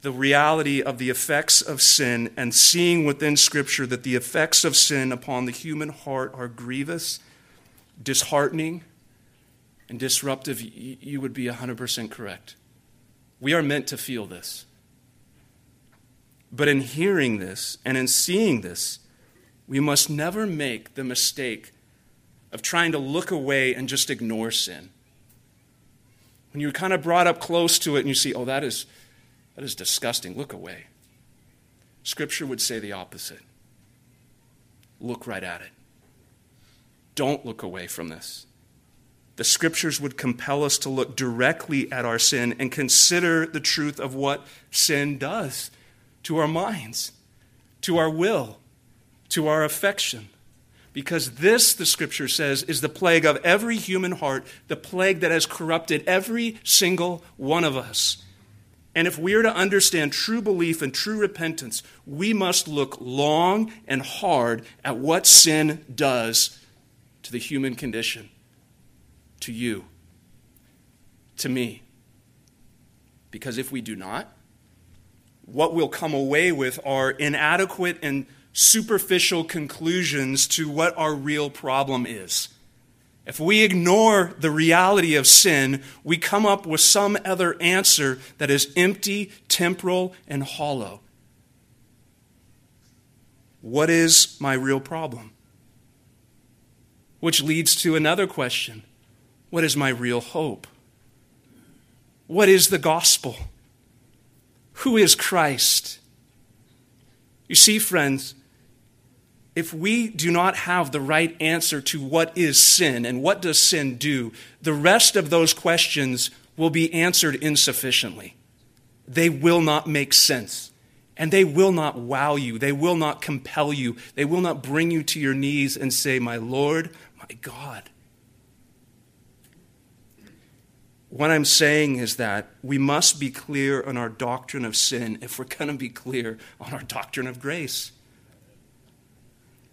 the 0.01 0.11
reality 0.11 0.81
of 0.81 0.97
the 0.97 1.09
effects 1.09 1.61
of 1.61 1.81
sin 1.81 2.31
and 2.35 2.53
seeing 2.53 3.05
within 3.05 3.37
Scripture 3.37 3.87
that 3.87 4.03
the 4.03 4.15
effects 4.15 4.65
of 4.65 4.75
sin 4.75 5.11
upon 5.11 5.45
the 5.45 5.51
human 5.51 5.89
heart 5.89 6.33
are 6.35 6.47
grievous, 6.47 7.19
disheartening, 8.01 8.83
and 9.87 9.99
disruptive, 9.99 10.61
you 10.61 11.21
would 11.21 11.33
be 11.33 11.45
100% 11.45 12.11
correct. 12.11 12.55
We 13.39 13.53
are 13.53 13.63
meant 13.63 13.87
to 13.87 13.97
feel 13.97 14.25
this. 14.25 14.65
But 16.51 16.67
in 16.67 16.81
hearing 16.81 17.37
this 17.37 17.77
and 17.85 17.97
in 17.97 18.07
seeing 18.07 18.61
this, 18.61 18.99
we 19.71 19.79
must 19.79 20.09
never 20.09 20.45
make 20.45 20.95
the 20.95 21.03
mistake 21.03 21.71
of 22.51 22.61
trying 22.61 22.91
to 22.91 22.97
look 22.97 23.31
away 23.31 23.73
and 23.73 23.87
just 23.87 24.09
ignore 24.09 24.51
sin. 24.51 24.89
When 26.51 26.59
you're 26.59 26.73
kind 26.73 26.91
of 26.91 27.01
brought 27.01 27.25
up 27.25 27.39
close 27.39 27.79
to 27.79 27.95
it 27.95 27.99
and 27.99 28.09
you 28.09 28.13
see, 28.13 28.33
oh, 28.33 28.43
that 28.43 28.65
is, 28.65 28.85
that 29.55 29.63
is 29.63 29.73
disgusting, 29.73 30.35
look 30.35 30.51
away. 30.51 30.87
Scripture 32.03 32.45
would 32.45 32.59
say 32.59 32.79
the 32.79 32.91
opposite. 32.91 33.39
Look 34.99 35.25
right 35.25 35.41
at 35.41 35.61
it. 35.61 35.69
Don't 37.15 37.45
look 37.45 37.63
away 37.63 37.87
from 37.87 38.09
this. 38.09 38.45
The 39.37 39.45
scriptures 39.45 40.01
would 40.01 40.17
compel 40.17 40.65
us 40.65 40.77
to 40.79 40.89
look 40.89 41.15
directly 41.15 41.89
at 41.93 42.03
our 42.03 42.19
sin 42.19 42.55
and 42.59 42.73
consider 42.73 43.45
the 43.45 43.61
truth 43.61 44.01
of 44.01 44.15
what 44.15 44.45
sin 44.69 45.17
does 45.17 45.71
to 46.23 46.39
our 46.39 46.47
minds, 46.49 47.13
to 47.83 47.97
our 47.97 48.09
will, 48.09 48.57
to 49.31 49.47
our 49.47 49.63
affection. 49.63 50.29
Because 50.93 51.35
this, 51.35 51.73
the 51.73 51.85
scripture 51.85 52.27
says, 52.27 52.63
is 52.63 52.81
the 52.81 52.89
plague 52.89 53.25
of 53.25 53.37
every 53.45 53.77
human 53.77 54.13
heart, 54.13 54.45
the 54.67 54.75
plague 54.75 55.21
that 55.21 55.31
has 55.31 55.45
corrupted 55.45 56.03
every 56.05 56.59
single 56.63 57.23
one 57.37 57.63
of 57.63 57.77
us. 57.77 58.23
And 58.93 59.07
if 59.07 59.17
we 59.17 59.33
are 59.35 59.41
to 59.41 59.55
understand 59.55 60.11
true 60.11 60.41
belief 60.41 60.81
and 60.81 60.93
true 60.93 61.17
repentance, 61.17 61.81
we 62.05 62.33
must 62.33 62.67
look 62.67 62.97
long 62.99 63.71
and 63.87 64.01
hard 64.01 64.65
at 64.83 64.97
what 64.97 65.25
sin 65.25 65.85
does 65.93 66.59
to 67.23 67.31
the 67.31 67.37
human 67.37 67.75
condition, 67.75 68.29
to 69.39 69.53
you, 69.53 69.85
to 71.37 71.47
me. 71.47 71.83
Because 73.29 73.57
if 73.57 73.71
we 73.71 73.79
do 73.79 73.95
not, 73.95 74.35
what 75.45 75.73
we'll 75.73 75.87
come 75.87 76.13
away 76.13 76.51
with 76.51 76.77
are 76.85 77.11
inadequate 77.11 77.97
and 78.01 78.25
superficial 78.53 79.43
conclusions 79.43 80.47
to 80.47 80.69
what 80.69 80.97
our 80.97 81.13
real 81.13 81.49
problem 81.49 82.05
is. 82.05 82.49
If 83.25 83.39
we 83.39 83.63
ignore 83.63 84.33
the 84.39 84.51
reality 84.51 85.15
of 85.15 85.27
sin, 85.27 85.83
we 86.03 86.17
come 86.17 86.45
up 86.45 86.65
with 86.65 86.81
some 86.81 87.17
other 87.23 87.55
answer 87.61 88.19
that 88.39 88.49
is 88.49 88.73
empty, 88.75 89.31
temporal, 89.47 90.13
and 90.27 90.43
hollow. 90.43 91.01
What 93.61 93.89
is 93.91 94.37
my 94.39 94.53
real 94.53 94.79
problem? 94.79 95.31
Which 97.19 97.43
leads 97.43 97.75
to 97.77 97.95
another 97.95 98.25
question 98.25 98.83
What 99.51 99.63
is 99.63 99.77
my 99.77 99.89
real 99.89 100.19
hope? 100.19 100.65
What 102.25 102.49
is 102.49 102.69
the 102.69 102.79
gospel? 102.79 103.35
Who 104.73 104.97
is 104.97 105.13
Christ? 105.13 105.99
You 107.47 107.55
see, 107.55 107.77
friends, 107.77 108.33
if 109.61 109.75
we 109.75 110.07
do 110.07 110.31
not 110.31 110.55
have 110.55 110.91
the 110.91 110.99
right 110.99 111.37
answer 111.39 111.79
to 111.81 112.01
what 112.01 112.35
is 112.35 112.59
sin 112.59 113.05
and 113.05 113.21
what 113.21 113.43
does 113.43 113.59
sin 113.59 113.95
do, 113.95 114.31
the 114.59 114.73
rest 114.73 115.15
of 115.15 115.29
those 115.29 115.53
questions 115.53 116.31
will 116.57 116.71
be 116.71 116.91
answered 116.91 117.35
insufficiently. 117.35 118.35
They 119.07 119.29
will 119.29 119.61
not 119.61 119.85
make 119.85 120.13
sense. 120.13 120.71
And 121.15 121.31
they 121.31 121.43
will 121.43 121.71
not 121.71 121.95
wow 121.95 122.37
you. 122.37 122.57
They 122.57 122.71
will 122.71 122.95
not 122.95 123.21
compel 123.21 123.71
you. 123.71 123.97
They 124.15 124.25
will 124.25 124.41
not 124.41 124.63
bring 124.63 124.89
you 124.89 125.03
to 125.03 125.19
your 125.19 125.35
knees 125.35 125.77
and 125.77 125.93
say, 125.93 126.17
My 126.17 126.37
Lord, 126.37 126.89
my 127.19 127.37
God. 127.41 127.91
What 131.09 131.29
I'm 131.29 131.45
saying 131.45 131.97
is 131.97 132.15
that 132.15 132.47
we 132.63 132.79
must 132.79 133.19
be 133.19 133.29
clear 133.29 133.83
on 133.83 133.95
our 133.95 134.09
doctrine 134.09 134.65
of 134.65 134.75
sin 134.75 135.19
if 135.21 135.37
we're 135.37 135.45
going 135.45 135.69
to 135.69 135.77
be 135.77 135.89
clear 135.89 136.39
on 136.59 136.73
our 136.73 136.81
doctrine 136.81 137.27
of 137.27 137.39
grace 137.39 137.91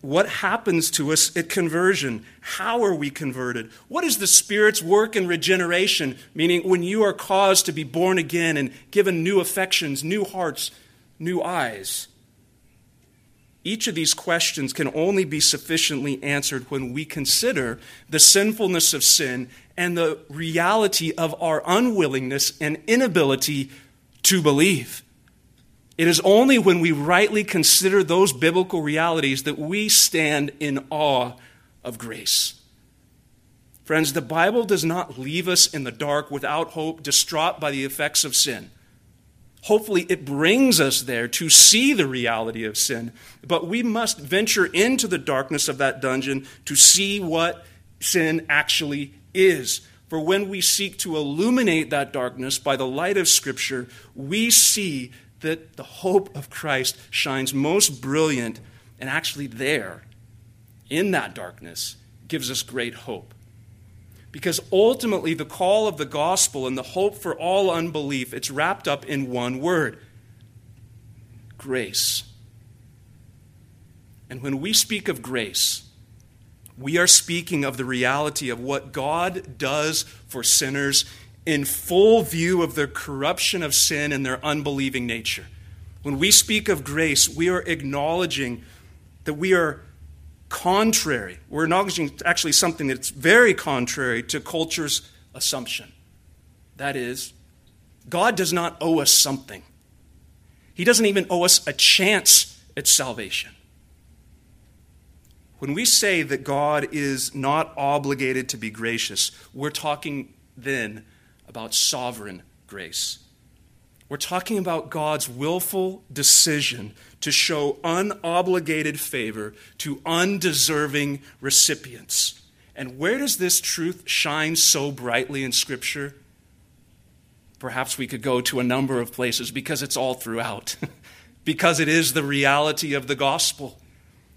what 0.00 0.28
happens 0.28 0.90
to 0.92 1.12
us 1.12 1.36
at 1.36 1.48
conversion? 1.48 2.24
How 2.40 2.84
are 2.84 2.94
we 2.94 3.10
converted? 3.10 3.70
What 3.88 4.04
is 4.04 4.18
the 4.18 4.28
Spirit's 4.28 4.82
work 4.82 5.16
in 5.16 5.26
regeneration? 5.26 6.18
Meaning, 6.34 6.68
when 6.68 6.82
you 6.82 7.02
are 7.02 7.12
caused 7.12 7.66
to 7.66 7.72
be 7.72 7.84
born 7.84 8.16
again 8.16 8.56
and 8.56 8.72
given 8.90 9.24
new 9.24 9.40
affections, 9.40 10.04
new 10.04 10.24
hearts, 10.24 10.70
new 11.18 11.42
eyes. 11.42 12.08
Each 13.64 13.88
of 13.88 13.96
these 13.96 14.14
questions 14.14 14.72
can 14.72 14.90
only 14.94 15.24
be 15.24 15.40
sufficiently 15.40 16.22
answered 16.22 16.70
when 16.70 16.92
we 16.92 17.04
consider 17.04 17.80
the 18.08 18.20
sinfulness 18.20 18.94
of 18.94 19.02
sin 19.02 19.50
and 19.76 19.98
the 19.98 20.20
reality 20.28 21.12
of 21.18 21.34
our 21.42 21.62
unwillingness 21.66 22.58
and 22.60 22.80
inability 22.86 23.70
to 24.22 24.40
believe. 24.40 25.02
It 25.98 26.06
is 26.06 26.20
only 26.20 26.58
when 26.58 26.78
we 26.78 26.92
rightly 26.92 27.42
consider 27.42 28.04
those 28.04 28.32
biblical 28.32 28.80
realities 28.80 29.42
that 29.42 29.58
we 29.58 29.88
stand 29.88 30.52
in 30.60 30.86
awe 30.90 31.32
of 31.82 31.98
grace. 31.98 32.54
Friends, 33.84 34.12
the 34.12 34.22
Bible 34.22 34.64
does 34.64 34.84
not 34.84 35.18
leave 35.18 35.48
us 35.48 35.66
in 35.66 35.82
the 35.82 35.90
dark 35.90 36.30
without 36.30 36.70
hope, 36.70 37.02
distraught 37.02 37.58
by 37.58 37.72
the 37.72 37.84
effects 37.84 38.24
of 38.24 38.36
sin. 38.36 38.70
Hopefully, 39.62 40.06
it 40.08 40.24
brings 40.24 40.80
us 40.80 41.02
there 41.02 41.26
to 41.26 41.50
see 41.50 41.92
the 41.92 42.06
reality 42.06 42.64
of 42.64 42.76
sin. 42.76 43.12
But 43.44 43.66
we 43.66 43.82
must 43.82 44.20
venture 44.20 44.66
into 44.66 45.08
the 45.08 45.18
darkness 45.18 45.68
of 45.68 45.78
that 45.78 46.00
dungeon 46.00 46.46
to 46.66 46.76
see 46.76 47.18
what 47.18 47.66
sin 47.98 48.46
actually 48.48 49.14
is. 49.34 49.80
For 50.08 50.20
when 50.20 50.48
we 50.48 50.60
seek 50.60 50.96
to 50.98 51.16
illuminate 51.16 51.90
that 51.90 52.12
darkness 52.12 52.58
by 52.58 52.76
the 52.76 52.86
light 52.86 53.16
of 53.16 53.26
Scripture, 53.26 53.88
we 54.14 54.50
see 54.50 55.12
that 55.40 55.76
the 55.76 55.82
hope 55.82 56.34
of 56.36 56.50
Christ 56.50 56.98
shines 57.10 57.54
most 57.54 58.00
brilliant 58.00 58.60
and 58.98 59.08
actually 59.08 59.46
there 59.46 60.02
in 60.90 61.10
that 61.12 61.34
darkness 61.34 61.96
gives 62.26 62.50
us 62.50 62.62
great 62.62 62.94
hope. 62.94 63.34
Because 64.30 64.60
ultimately, 64.70 65.32
the 65.32 65.44
call 65.44 65.88
of 65.88 65.96
the 65.96 66.04
gospel 66.04 66.66
and 66.66 66.76
the 66.76 66.82
hope 66.82 67.14
for 67.14 67.34
all 67.34 67.70
unbelief, 67.70 68.34
it's 68.34 68.50
wrapped 68.50 68.86
up 68.86 69.06
in 69.06 69.30
one 69.30 69.60
word 69.60 69.98
grace. 71.56 72.24
And 74.30 74.42
when 74.42 74.60
we 74.60 74.72
speak 74.72 75.08
of 75.08 75.22
grace, 75.22 75.88
we 76.76 76.98
are 76.98 77.06
speaking 77.06 77.64
of 77.64 77.76
the 77.76 77.84
reality 77.84 78.50
of 78.50 78.60
what 78.60 78.92
God 78.92 79.58
does 79.58 80.02
for 80.28 80.42
sinners 80.42 81.04
in 81.48 81.64
full 81.64 82.20
view 82.20 82.62
of 82.62 82.74
their 82.74 82.86
corruption 82.86 83.62
of 83.62 83.74
sin 83.74 84.12
and 84.12 84.24
their 84.24 84.44
unbelieving 84.44 85.06
nature. 85.06 85.46
When 86.02 86.18
we 86.18 86.30
speak 86.30 86.68
of 86.68 86.84
grace, 86.84 87.26
we 87.26 87.48
are 87.48 87.62
acknowledging 87.62 88.64
that 89.24 89.32
we 89.32 89.54
are 89.54 89.80
contrary. 90.50 91.38
We're 91.48 91.64
acknowledging 91.64 92.12
actually 92.22 92.52
something 92.52 92.86
that's 92.86 93.08
very 93.08 93.54
contrary 93.54 94.22
to 94.24 94.40
culture's 94.40 95.10
assumption. 95.32 95.90
That 96.76 96.96
is, 96.96 97.32
God 98.10 98.36
does 98.36 98.52
not 98.52 98.76
owe 98.82 98.98
us 98.98 99.10
something, 99.10 99.62
He 100.74 100.84
doesn't 100.84 101.06
even 101.06 101.26
owe 101.30 101.44
us 101.44 101.66
a 101.66 101.72
chance 101.72 102.62
at 102.76 102.86
salvation. 102.86 103.52
When 105.60 105.72
we 105.72 105.86
say 105.86 106.22
that 106.24 106.44
God 106.44 106.88
is 106.92 107.34
not 107.34 107.72
obligated 107.74 108.50
to 108.50 108.58
be 108.58 108.68
gracious, 108.68 109.30
we're 109.54 109.70
talking 109.70 110.34
then 110.54 111.06
about 111.48 111.74
sovereign 111.74 112.42
grace. 112.66 113.18
We're 114.08 114.16
talking 114.16 114.56
about 114.56 114.88
God's 114.88 115.28
willful 115.28 116.02
decision 116.10 116.94
to 117.20 117.30
show 117.30 117.74
unobligated 117.84 118.98
favor 118.98 119.54
to 119.78 120.00
undeserving 120.06 121.20
recipients. 121.40 122.40
And 122.74 122.98
where 122.98 123.18
does 123.18 123.36
this 123.36 123.60
truth 123.60 124.04
shine 124.06 124.56
so 124.56 124.90
brightly 124.90 125.44
in 125.44 125.52
Scripture? 125.52 126.14
Perhaps 127.58 127.98
we 127.98 128.06
could 128.06 128.22
go 128.22 128.40
to 128.40 128.60
a 128.60 128.64
number 128.64 129.00
of 129.00 129.12
places 129.12 129.50
because 129.50 129.82
it's 129.82 129.96
all 129.96 130.14
throughout, 130.14 130.76
because 131.44 131.80
it 131.80 131.88
is 131.88 132.12
the 132.12 132.22
reality 132.22 132.94
of 132.94 133.08
the 133.08 133.16
gospel. 133.16 133.78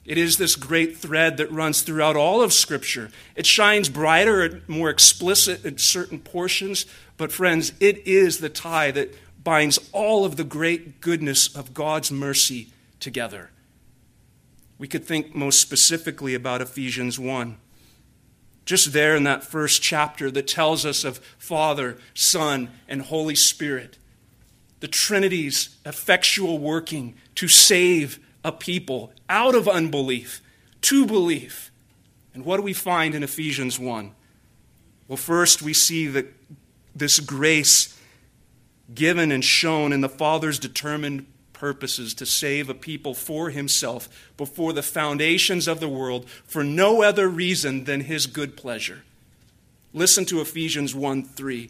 It 0.06 0.18
is 0.18 0.38
this 0.38 0.56
great 0.56 0.98
thread 0.98 1.38
that 1.38 1.52
runs 1.52 1.82
throughout 1.84 2.16
all 2.16 2.42
of 2.42 2.54
Scripture. 2.54 3.12
It 3.36 3.46
shines 3.46 3.88
brighter, 3.88 4.42
and 4.42 4.68
more 4.68 4.90
explicit 4.90 5.64
in 5.64 5.78
certain 5.78 6.20
portions, 6.20 6.86
but 7.18 7.32
friends, 7.32 7.74
it 7.80 8.06
is 8.08 8.40
the 8.40 8.50
tie 8.50 8.92
that 8.92 9.16
binds 9.44 9.80
all 9.92 10.26
of 10.26 10.38
the 10.38 10.44
great 10.44 11.02
goodness 11.02 11.56
of 11.56 11.74
God's 11.74 12.12
mercy 12.12 12.70
together. 13.00 13.52
We 14.80 14.88
could 14.88 15.06
think 15.06 15.36
most 15.36 15.62
specifically 15.62 16.34
about 16.34 16.62
Ephesians 16.62 17.20
1. 17.20 17.58
Just 18.66 18.94
there 18.94 19.16
in 19.16 19.24
that 19.26 19.44
first 19.44 19.82
chapter 19.82 20.32
that 20.32 20.48
tells 20.48 20.86
us 20.86 21.04
of 21.04 21.20
Father, 21.38 21.98
Son, 22.16 22.70
and 22.88 23.04
Holy 23.04 23.36
Spirit, 23.36 24.00
the 24.80 24.88
Trinity's 24.88 25.78
effectual 25.86 26.58
working 26.58 27.14
to 27.36 27.48
save 27.48 28.20
a 28.44 28.52
people 28.52 29.12
out 29.30 29.56
of 29.56 29.68
unbelief 29.68 30.42
to 30.82 31.06
belief. 31.06 31.72
And 32.34 32.46
what 32.46 32.58
do 32.58 32.64
we 32.64 32.74
find 32.74 33.14
in 33.14 33.24
Ephesians 33.24 33.78
1? 33.80 34.12
Well, 35.08 35.18
first 35.18 35.62
we 35.62 35.74
see 35.74 36.08
that 36.08 36.34
this 36.96 37.20
grace 37.20 37.98
given 38.94 39.32
and 39.32 39.44
shown 39.44 39.94
in 39.94 40.02
the 40.02 40.10
Father's 40.10 40.60
determined 40.60 41.26
purposes 41.54 42.14
to 42.16 42.26
save 42.26 42.70
a 42.70 42.74
people 42.74 43.14
for 43.14 43.52
himself 43.52 44.10
before 44.36 44.74
the 44.74 44.82
foundations 44.82 45.68
of 45.68 45.80
the 45.80 45.88
world 45.88 46.28
for 46.46 46.64
no 46.64 47.04
other 47.04 47.30
reason 47.30 47.84
than 47.84 48.02
his 48.02 48.26
good 48.26 48.58
pleasure. 48.58 49.04
Listen 49.94 50.26
to 50.26 50.42
Ephesians 50.42 50.96
1 50.96 51.24
3. 51.24 51.70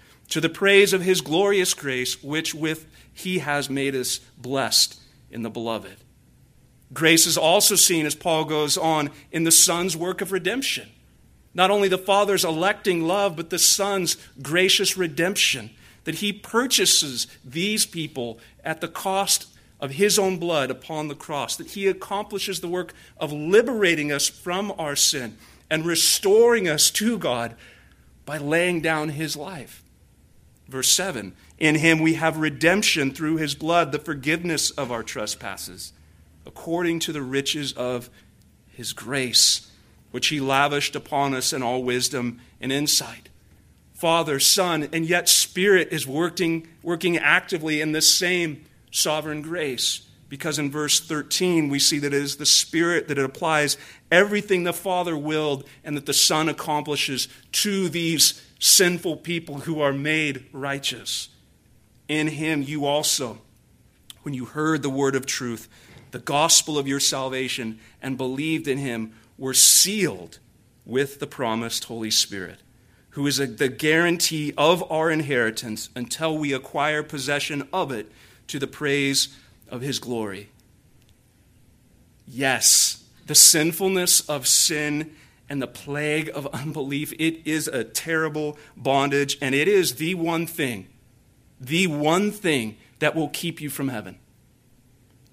to 0.31 0.41
the 0.41 0.49
praise 0.49 0.93
of 0.93 1.01
his 1.01 1.21
glorious 1.21 1.73
grace, 1.73 2.21
which 2.23 2.55
with 2.55 2.87
he 3.13 3.39
has 3.39 3.69
made 3.69 3.95
us 3.95 4.19
blessed 4.37 4.99
in 5.29 5.43
the 5.43 5.49
beloved. 5.49 5.97
Grace 6.93 7.27
is 7.27 7.37
also 7.37 7.75
seen, 7.75 8.05
as 8.05 8.15
Paul 8.15 8.45
goes 8.45 8.77
on, 8.77 9.11
in 9.31 9.43
the 9.43 9.51
Son's 9.51 9.95
work 9.95 10.21
of 10.21 10.31
redemption. 10.31 10.89
Not 11.53 11.69
only 11.69 11.89
the 11.89 11.97
Father's 11.97 12.45
electing 12.45 13.03
love, 13.03 13.35
but 13.35 13.49
the 13.49 13.59
Son's 13.59 14.15
gracious 14.41 14.97
redemption, 14.97 15.71
that 16.05 16.15
he 16.15 16.31
purchases 16.31 17.27
these 17.43 17.85
people 17.85 18.39
at 18.63 18.79
the 18.79 18.87
cost 18.87 19.47
of 19.81 19.91
his 19.91 20.17
own 20.17 20.37
blood 20.37 20.71
upon 20.71 21.09
the 21.09 21.15
cross, 21.15 21.57
that 21.57 21.71
he 21.71 21.87
accomplishes 21.87 22.61
the 22.61 22.69
work 22.69 22.93
of 23.17 23.33
liberating 23.33 24.11
us 24.11 24.29
from 24.29 24.73
our 24.77 24.95
sin 24.95 25.37
and 25.69 25.85
restoring 25.85 26.69
us 26.69 26.89
to 26.91 27.17
God 27.17 27.55
by 28.25 28.37
laying 28.37 28.79
down 28.79 29.09
his 29.09 29.35
life. 29.35 29.83
Verse 30.71 30.87
7 30.87 31.33
In 31.59 31.75
him 31.75 31.99
we 31.99 32.13
have 32.13 32.37
redemption 32.37 33.11
through 33.11 33.35
his 33.35 33.55
blood, 33.55 33.91
the 33.91 33.99
forgiveness 33.99 34.71
of 34.71 34.89
our 34.89 35.03
trespasses, 35.03 35.91
according 36.45 36.99
to 36.99 37.11
the 37.11 37.21
riches 37.21 37.73
of 37.73 38.09
his 38.69 38.93
grace, 38.93 39.69
which 40.11 40.27
he 40.27 40.39
lavished 40.39 40.95
upon 40.95 41.33
us 41.33 41.51
in 41.51 41.61
all 41.61 41.83
wisdom 41.83 42.39
and 42.61 42.71
insight. 42.71 43.27
Father, 43.93 44.39
Son, 44.39 44.87
and 44.93 45.05
yet 45.05 45.27
Spirit 45.27 45.89
is 45.91 46.07
working, 46.07 46.67
working 46.81 47.17
actively 47.17 47.81
in 47.81 47.91
this 47.91 48.11
same 48.11 48.63
sovereign 48.91 49.41
grace. 49.41 50.07
Because 50.29 50.57
in 50.57 50.71
verse 50.71 51.01
13, 51.01 51.67
we 51.67 51.79
see 51.79 51.99
that 51.99 52.13
it 52.13 52.23
is 52.23 52.37
the 52.37 52.45
Spirit 52.45 53.09
that 53.09 53.17
it 53.17 53.25
applies 53.25 53.75
everything 54.09 54.63
the 54.63 54.71
Father 54.71 55.17
willed 55.17 55.67
and 55.83 55.97
that 55.97 56.05
the 56.05 56.13
Son 56.13 56.47
accomplishes 56.47 57.27
to 57.51 57.89
these 57.89 58.41
sinful 58.61 59.17
people 59.17 59.61
who 59.61 59.81
are 59.81 59.91
made 59.91 60.45
righteous. 60.53 61.29
In 62.07 62.27
him 62.27 62.61
you 62.61 62.85
also, 62.85 63.39
when 64.21 64.33
you 64.33 64.45
heard 64.45 64.83
the 64.83 64.89
word 64.89 65.15
of 65.15 65.25
truth, 65.25 65.67
the 66.11 66.19
gospel 66.19 66.77
of 66.77 66.87
your 66.87 66.99
salvation, 66.99 67.79
and 68.01 68.17
believed 68.17 68.67
in 68.67 68.77
him, 68.77 69.13
were 69.37 69.53
sealed 69.53 70.37
with 70.85 71.19
the 71.19 71.27
promised 71.27 71.85
Holy 71.85 72.11
Spirit, 72.11 72.59
who 73.11 73.25
is 73.25 73.39
a, 73.39 73.47
the 73.47 73.67
guarantee 73.67 74.53
of 74.57 74.89
our 74.91 75.09
inheritance 75.09 75.89
until 75.95 76.37
we 76.37 76.53
acquire 76.53 77.01
possession 77.01 77.67
of 77.73 77.91
it 77.91 78.11
to 78.47 78.59
the 78.59 78.67
praise 78.67 79.35
of 79.69 79.81
his 79.81 79.97
glory. 79.97 80.49
Yes, 82.27 83.03
the 83.25 83.35
sinfulness 83.35 84.21
of 84.29 84.45
sin 84.45 85.15
and 85.51 85.61
the 85.61 85.67
plague 85.67 86.31
of 86.33 86.47
unbelief, 86.53 87.11
it 87.19 87.45
is 87.45 87.67
a 87.67 87.83
terrible 87.83 88.57
bondage, 88.77 89.37
and 89.41 89.53
it 89.53 89.67
is 89.67 89.95
the 89.95 90.15
one 90.15 90.47
thing, 90.47 90.87
the 91.59 91.85
one 91.87 92.31
thing 92.31 92.77
that 92.99 93.15
will 93.15 93.27
keep 93.27 93.59
you 93.59 93.69
from 93.69 93.89
heaven. 93.89 94.17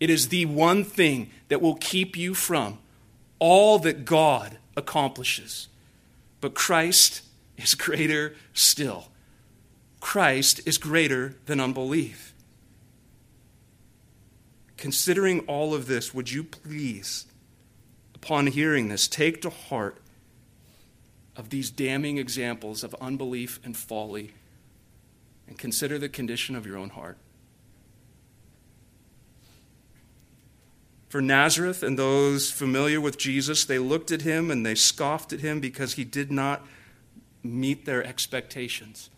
It 0.00 0.10
is 0.10 0.28
the 0.28 0.44
one 0.46 0.82
thing 0.82 1.30
that 1.46 1.62
will 1.62 1.76
keep 1.76 2.16
you 2.16 2.34
from 2.34 2.80
all 3.38 3.78
that 3.78 4.04
God 4.04 4.58
accomplishes. 4.76 5.68
But 6.40 6.54
Christ 6.54 7.22
is 7.56 7.74
greater 7.76 8.34
still. 8.52 9.06
Christ 10.00 10.60
is 10.66 10.78
greater 10.78 11.36
than 11.46 11.60
unbelief. 11.60 12.34
Considering 14.76 15.40
all 15.40 15.74
of 15.74 15.86
this, 15.86 16.12
would 16.12 16.32
you 16.32 16.42
please, 16.42 17.26
upon 18.16 18.48
hearing 18.48 18.88
this, 18.88 19.06
take 19.06 19.42
to 19.42 19.50
heart 19.50 19.98
of 21.38 21.50
these 21.50 21.70
damning 21.70 22.18
examples 22.18 22.82
of 22.82 22.94
unbelief 23.00 23.60
and 23.64 23.76
folly 23.76 24.32
and 25.46 25.56
consider 25.56 25.96
the 25.96 26.08
condition 26.08 26.56
of 26.56 26.66
your 26.66 26.76
own 26.76 26.90
heart. 26.90 27.16
For 31.08 31.22
Nazareth 31.22 31.82
and 31.82 31.98
those 31.98 32.50
familiar 32.50 33.00
with 33.00 33.16
Jesus, 33.16 33.64
they 33.64 33.78
looked 33.78 34.10
at 34.10 34.22
him 34.22 34.50
and 34.50 34.66
they 34.66 34.74
scoffed 34.74 35.32
at 35.32 35.40
him 35.40 35.60
because 35.60 35.94
he 35.94 36.04
did 36.04 36.30
not 36.30 36.66
meet 37.42 37.86
their 37.86 38.04
expectations. 38.04 39.08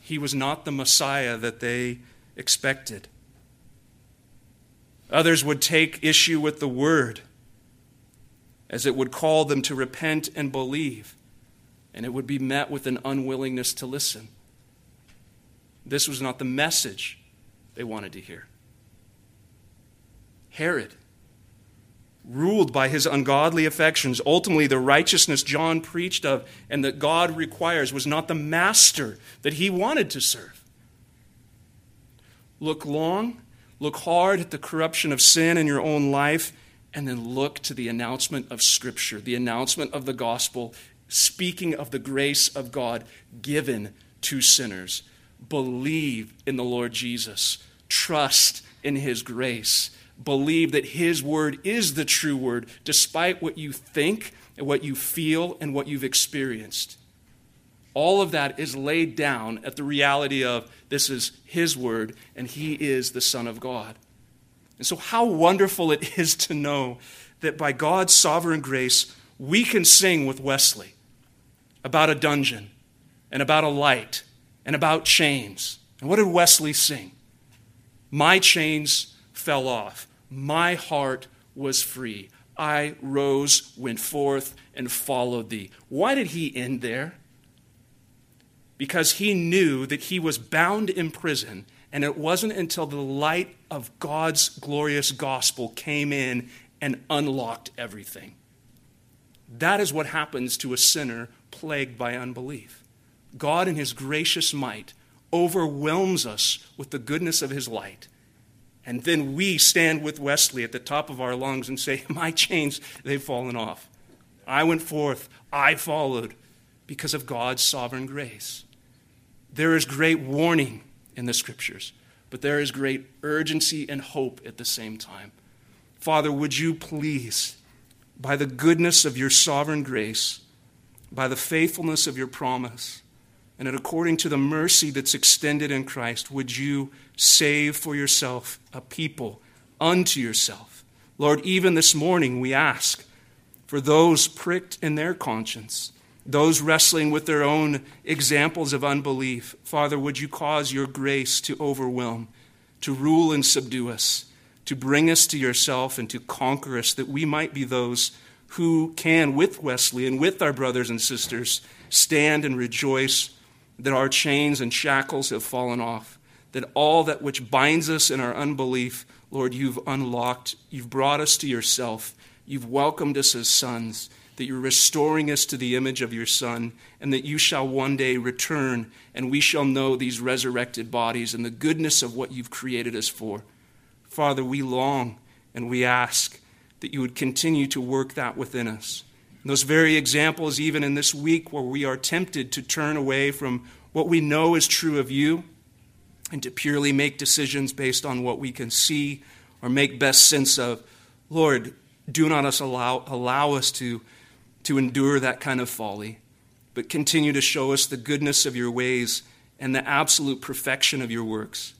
He 0.00 0.16
was 0.16 0.34
not 0.34 0.64
the 0.64 0.72
Messiah 0.72 1.36
that 1.36 1.60
they 1.60 1.98
expected. 2.36 3.08
Others 5.10 5.44
would 5.44 5.60
take 5.60 6.02
issue 6.02 6.40
with 6.40 6.60
the 6.60 6.68
word 6.68 7.20
as 8.68 8.86
it 8.86 8.96
would 8.96 9.10
call 9.10 9.44
them 9.44 9.62
to 9.62 9.74
repent 9.74 10.28
and 10.34 10.50
believe. 10.50 11.14
and 11.96 12.04
it 12.04 12.12
would 12.12 12.26
be 12.26 12.38
met 12.38 12.70
with 12.70 12.86
an 12.86 12.98
unwillingness 13.04 13.72
to 13.72 13.86
listen. 13.86 14.28
This 15.84 16.06
was 16.06 16.20
not 16.20 16.38
the 16.38 16.44
message 16.44 17.18
they 17.74 17.84
wanted 17.84 18.12
to 18.12 18.20
hear. 18.20 18.46
Herod, 20.50 20.94
ruled 22.28 22.72
by 22.72 22.88
his 22.88 23.06
ungodly 23.06 23.64
affections, 23.64 24.20
ultimately 24.26 24.66
the 24.66 24.78
righteousness 24.78 25.42
John 25.42 25.80
preached 25.80 26.26
of 26.26 26.46
and 26.68 26.84
that 26.84 26.98
God 26.98 27.34
requires 27.34 27.92
was 27.92 28.06
not 28.06 28.28
the 28.28 28.34
master 28.34 29.16
that 29.40 29.54
he 29.54 29.70
wanted 29.70 30.10
to 30.10 30.20
serve. 30.20 30.62
Look 32.60 32.84
long, 32.84 33.40
look 33.80 33.96
hard 33.98 34.40
at 34.40 34.50
the 34.50 34.58
corruption 34.58 35.12
of 35.12 35.22
sin 35.22 35.56
in 35.56 35.66
your 35.66 35.80
own 35.80 36.10
life, 36.10 36.52
and 36.96 37.06
then 37.06 37.34
look 37.34 37.58
to 37.60 37.74
the 37.74 37.88
announcement 37.88 38.50
of 38.50 38.62
Scripture, 38.62 39.20
the 39.20 39.34
announcement 39.34 39.92
of 39.92 40.06
the 40.06 40.14
gospel, 40.14 40.74
speaking 41.08 41.74
of 41.74 41.90
the 41.90 41.98
grace 41.98 42.48
of 42.48 42.72
God 42.72 43.04
given 43.42 43.92
to 44.22 44.40
sinners. 44.40 45.02
Believe 45.48 46.32
in 46.46 46.56
the 46.56 46.64
Lord 46.64 46.92
Jesus, 46.92 47.58
trust 47.90 48.64
in 48.82 48.96
his 48.96 49.22
grace, 49.22 49.90
believe 50.22 50.72
that 50.72 50.86
his 50.86 51.22
word 51.22 51.58
is 51.62 51.94
the 51.94 52.06
true 52.06 52.36
word, 52.36 52.66
despite 52.82 53.42
what 53.42 53.58
you 53.58 53.72
think 53.72 54.32
and 54.56 54.66
what 54.66 54.82
you 54.82 54.94
feel 54.94 55.58
and 55.60 55.74
what 55.74 55.86
you've 55.86 56.02
experienced. 56.02 56.96
All 57.92 58.22
of 58.22 58.30
that 58.30 58.58
is 58.58 58.74
laid 58.74 59.16
down 59.16 59.60
at 59.64 59.76
the 59.76 59.82
reality 59.82 60.44
of 60.44 60.70
this 60.90 61.08
is 61.08 61.32
His 61.46 61.78
Word 61.78 62.14
and 62.34 62.46
He 62.46 62.74
is 62.74 63.12
the 63.12 63.22
Son 63.22 63.46
of 63.46 63.58
God. 63.58 63.96
And 64.78 64.86
so, 64.86 64.96
how 64.96 65.24
wonderful 65.24 65.92
it 65.92 66.18
is 66.18 66.34
to 66.36 66.54
know 66.54 66.98
that 67.40 67.58
by 67.58 67.72
God's 67.72 68.14
sovereign 68.14 68.60
grace, 68.60 69.14
we 69.38 69.64
can 69.64 69.84
sing 69.84 70.26
with 70.26 70.40
Wesley 70.40 70.94
about 71.84 72.10
a 72.10 72.14
dungeon 72.14 72.70
and 73.30 73.42
about 73.42 73.64
a 73.64 73.68
light 73.68 74.22
and 74.64 74.74
about 74.74 75.04
chains. 75.04 75.78
And 76.00 76.08
what 76.08 76.16
did 76.16 76.26
Wesley 76.26 76.72
sing? 76.72 77.12
My 78.10 78.38
chains 78.38 79.14
fell 79.32 79.68
off, 79.68 80.06
my 80.30 80.74
heart 80.74 81.26
was 81.54 81.82
free. 81.82 82.30
I 82.58 82.94
rose, 83.02 83.74
went 83.76 84.00
forth, 84.00 84.54
and 84.74 84.90
followed 84.90 85.50
thee. 85.50 85.70
Why 85.90 86.14
did 86.14 86.28
he 86.28 86.56
end 86.56 86.80
there? 86.80 87.12
because 88.78 89.12
he 89.12 89.34
knew 89.34 89.86
that 89.86 90.04
he 90.04 90.18
was 90.18 90.38
bound 90.38 90.90
in 90.90 91.10
prison, 91.10 91.66
and 91.92 92.04
it 92.04 92.16
wasn't 92.16 92.52
until 92.52 92.86
the 92.86 92.96
light 92.96 93.55
of 93.70 93.96
God's 93.98 94.48
glorious 94.48 95.12
gospel 95.12 95.70
came 95.70 96.12
in 96.12 96.48
and 96.80 97.02
unlocked 97.10 97.70
everything. 97.76 98.34
That 99.48 99.80
is 99.80 99.92
what 99.92 100.06
happens 100.06 100.56
to 100.58 100.72
a 100.72 100.78
sinner 100.78 101.28
plagued 101.50 101.96
by 101.96 102.14
unbelief. 102.16 102.84
God, 103.36 103.68
in 103.68 103.76
his 103.76 103.92
gracious 103.92 104.52
might, 104.52 104.92
overwhelms 105.32 106.26
us 106.26 106.66
with 106.76 106.90
the 106.90 106.98
goodness 106.98 107.42
of 107.42 107.50
his 107.50 107.68
light. 107.68 108.08
And 108.84 109.02
then 109.02 109.34
we 109.34 109.58
stand 109.58 110.02
with 110.02 110.20
Wesley 110.20 110.62
at 110.62 110.72
the 110.72 110.78
top 110.78 111.10
of 111.10 111.20
our 111.20 111.34
lungs 111.34 111.68
and 111.68 111.78
say, 111.78 112.04
My 112.08 112.30
chains, 112.30 112.80
they've 113.04 113.22
fallen 113.22 113.56
off. 113.56 113.88
I 114.46 114.62
went 114.62 114.82
forth, 114.82 115.28
I 115.52 115.74
followed 115.74 116.34
because 116.86 117.14
of 117.14 117.26
God's 117.26 117.62
sovereign 117.62 118.06
grace. 118.06 118.64
There 119.52 119.74
is 119.74 119.84
great 119.84 120.20
warning 120.20 120.82
in 121.16 121.26
the 121.26 121.34
scriptures, 121.34 121.92
but 122.30 122.42
there 122.42 122.60
is 122.60 122.70
great 122.70 123.06
urgency 123.22 123.88
and 123.88 124.00
hope 124.00 124.40
at 124.44 124.56
the 124.56 124.64
same 124.64 124.98
time. 124.98 125.32
Father, 125.98 126.30
would 126.30 126.58
you 126.58 126.74
please, 126.74 127.56
by 128.20 128.36
the 128.36 128.46
goodness 128.46 129.04
of 129.04 129.16
your 129.16 129.30
sovereign 129.30 129.82
grace, 129.82 130.40
by 131.10 131.28
the 131.28 131.36
faithfulness 131.36 132.06
of 132.06 132.18
your 132.18 132.26
promise, 132.26 133.02
and 133.58 133.68
according 133.68 134.18
to 134.18 134.28
the 134.28 134.36
mercy 134.36 134.90
that's 134.90 135.14
extended 135.14 135.70
in 135.70 135.84
Christ, 135.84 136.30
would 136.30 136.56
you 136.56 136.90
save 137.16 137.76
for 137.76 137.94
yourself 137.94 138.58
a 138.72 138.80
people 138.80 139.40
unto 139.80 140.20
yourself? 140.20 140.84
Lord, 141.18 141.40
even 141.40 141.74
this 141.74 141.94
morning 141.94 142.40
we 142.40 142.52
ask 142.52 143.04
for 143.66 143.80
those 143.80 144.28
pricked 144.28 144.78
in 144.82 144.94
their 144.94 145.14
conscience 145.14 145.92
those 146.26 146.60
wrestling 146.60 147.10
with 147.10 147.26
their 147.26 147.44
own 147.44 147.84
examples 148.04 148.72
of 148.72 148.84
unbelief, 148.84 149.54
Father, 149.62 149.98
would 149.98 150.18
you 150.18 150.28
cause 150.28 150.72
your 150.72 150.86
grace 150.86 151.40
to 151.42 151.56
overwhelm, 151.60 152.28
to 152.80 152.92
rule 152.92 153.32
and 153.32 153.46
subdue 153.46 153.88
us, 153.88 154.26
to 154.64 154.74
bring 154.74 155.08
us 155.08 155.26
to 155.28 155.38
yourself 155.38 155.98
and 155.98 156.10
to 156.10 156.18
conquer 156.18 156.78
us, 156.78 156.92
that 156.94 157.08
we 157.08 157.24
might 157.24 157.54
be 157.54 157.64
those 157.64 158.10
who 158.50 158.92
can, 158.94 159.34
with 159.34 159.62
Wesley 159.62 160.06
and 160.06 160.20
with 160.20 160.42
our 160.42 160.52
brothers 160.52 160.90
and 160.90 161.00
sisters, 161.00 161.60
stand 161.88 162.44
and 162.44 162.56
rejoice 162.56 163.30
that 163.78 163.92
our 163.92 164.08
chains 164.08 164.60
and 164.60 164.72
shackles 164.72 165.30
have 165.30 165.42
fallen 165.42 165.80
off, 165.80 166.18
that 166.52 166.70
all 166.74 167.04
that 167.04 167.22
which 167.22 167.50
binds 167.50 167.88
us 167.88 168.10
in 168.10 168.20
our 168.20 168.34
unbelief, 168.34 169.06
Lord, 169.30 169.54
you've 169.54 169.78
unlocked, 169.86 170.56
you've 170.70 170.90
brought 170.90 171.20
us 171.20 171.36
to 171.38 171.48
yourself, 171.48 172.14
you've 172.46 172.68
welcomed 172.68 173.18
us 173.18 173.34
as 173.34 173.48
sons 173.48 174.08
that 174.36 174.44
you're 174.44 174.60
restoring 174.60 175.30
us 175.30 175.44
to 175.46 175.56
the 175.56 175.76
image 175.76 176.02
of 176.02 176.12
your 176.12 176.26
Son, 176.26 176.72
and 177.00 177.12
that 177.12 177.24
you 177.24 177.38
shall 177.38 177.66
one 177.66 177.96
day 177.96 178.16
return, 178.16 178.90
and 179.14 179.30
we 179.30 179.40
shall 179.40 179.64
know 179.64 179.96
these 179.96 180.20
resurrected 180.20 180.90
bodies 180.90 181.34
and 181.34 181.44
the 181.44 181.50
goodness 181.50 182.02
of 182.02 182.14
what 182.14 182.32
you've 182.32 182.50
created 182.50 182.94
us 182.94 183.08
for. 183.08 183.42
Father, 184.08 184.44
we 184.44 184.62
long 184.62 185.18
and 185.54 185.68
we 185.70 185.84
ask 185.84 186.40
that 186.80 186.92
you 186.92 187.00
would 187.00 187.14
continue 187.14 187.66
to 187.66 187.80
work 187.80 188.14
that 188.14 188.36
within 188.36 188.68
us. 188.68 189.02
And 189.42 189.50
those 189.50 189.62
very 189.62 189.96
examples, 189.96 190.60
even 190.60 190.84
in 190.84 190.94
this 190.94 191.14
week 191.14 191.52
where 191.52 191.62
we 191.62 191.84
are 191.84 191.96
tempted 191.96 192.52
to 192.52 192.62
turn 192.62 192.96
away 192.96 193.30
from 193.30 193.66
what 193.92 194.08
we 194.08 194.20
know 194.20 194.54
is 194.54 194.66
true 194.68 194.98
of 194.98 195.10
you 195.10 195.44
and 196.30 196.42
to 196.42 196.50
purely 196.50 196.92
make 196.92 197.16
decisions 197.16 197.72
based 197.72 198.04
on 198.04 198.22
what 198.22 198.38
we 198.38 198.52
can 198.52 198.70
see 198.70 199.22
or 199.62 199.68
make 199.68 199.98
best 199.98 200.26
sense 200.26 200.58
of, 200.58 200.82
Lord, 201.30 201.74
do 202.10 202.28
not 202.28 202.44
us 202.44 202.60
allow, 202.60 203.04
allow 203.06 203.52
us 203.52 203.70
to 203.72 204.00
to 204.66 204.78
endure 204.78 205.20
that 205.20 205.38
kind 205.38 205.60
of 205.60 205.70
folly, 205.70 206.18
but 206.74 206.88
continue 206.88 207.32
to 207.32 207.40
show 207.40 207.72
us 207.72 207.86
the 207.86 207.96
goodness 207.96 208.44
of 208.44 208.56
your 208.56 208.70
ways 208.70 209.22
and 209.60 209.72
the 209.72 209.88
absolute 209.88 210.40
perfection 210.40 211.00
of 211.00 211.08
your 211.08 211.22
works. 211.22 211.74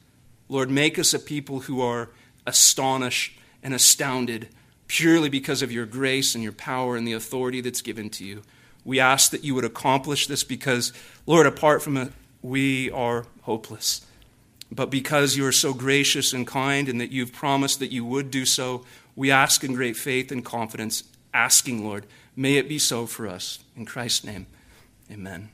Lord, 0.49 0.71
make 0.71 0.97
us 0.97 1.13
a 1.13 1.19
people 1.19 1.61
who 1.61 1.81
are 1.81 2.11
astonished 2.47 3.37
and 3.61 3.75
astounded 3.75 4.49
purely 4.87 5.29
because 5.29 5.63
of 5.63 5.73
your 5.73 5.85
grace 5.85 6.37
and 6.37 6.45
your 6.45 6.53
power 6.53 6.97
and 6.97 7.09
the 7.09 7.13
authority 7.13 7.61
that's 7.61 7.83
given 7.83 8.09
to 8.09 8.25
you. 8.25 8.43
We 8.85 9.01
ask 9.01 9.33
that 9.33 9.43
you 9.43 9.57
would 9.57 9.65
accomplish 9.65 10.29
this 10.29 10.45
because, 10.45 10.93
Lord, 11.27 11.45
apart 11.45 11.83
from 11.83 11.97
it, 11.97 12.13
we 12.41 12.89
are 12.93 13.27
hopeless. 13.43 14.07
But 14.71 14.91
because 14.91 15.37
you 15.37 15.45
are 15.45 15.53
so 15.53 15.75
gracious 15.75 16.33
and 16.33 16.47
kind 16.47 16.89
and 16.89 17.01
that 17.01 17.11
you've 17.11 17.33
promised 17.33 17.81
that 17.81 17.91
you 17.91 18.05
would 18.05 18.31
do 18.31 18.47
so, 18.47 18.85
we 19.17 19.33
ask 19.33 19.65
in 19.65 19.75
great 19.75 19.97
faith 19.97 20.31
and 20.31 20.45
confidence, 20.45 21.03
asking, 21.35 21.85
Lord, 21.85 22.07
May 22.37 22.57
it 22.57 22.69
be 22.69 22.79
so 22.79 23.07
for 23.07 23.27
us. 23.27 23.61
In 23.75 23.87
Christ's 23.87 24.25
name, 24.25 24.47
amen. 25.11 25.49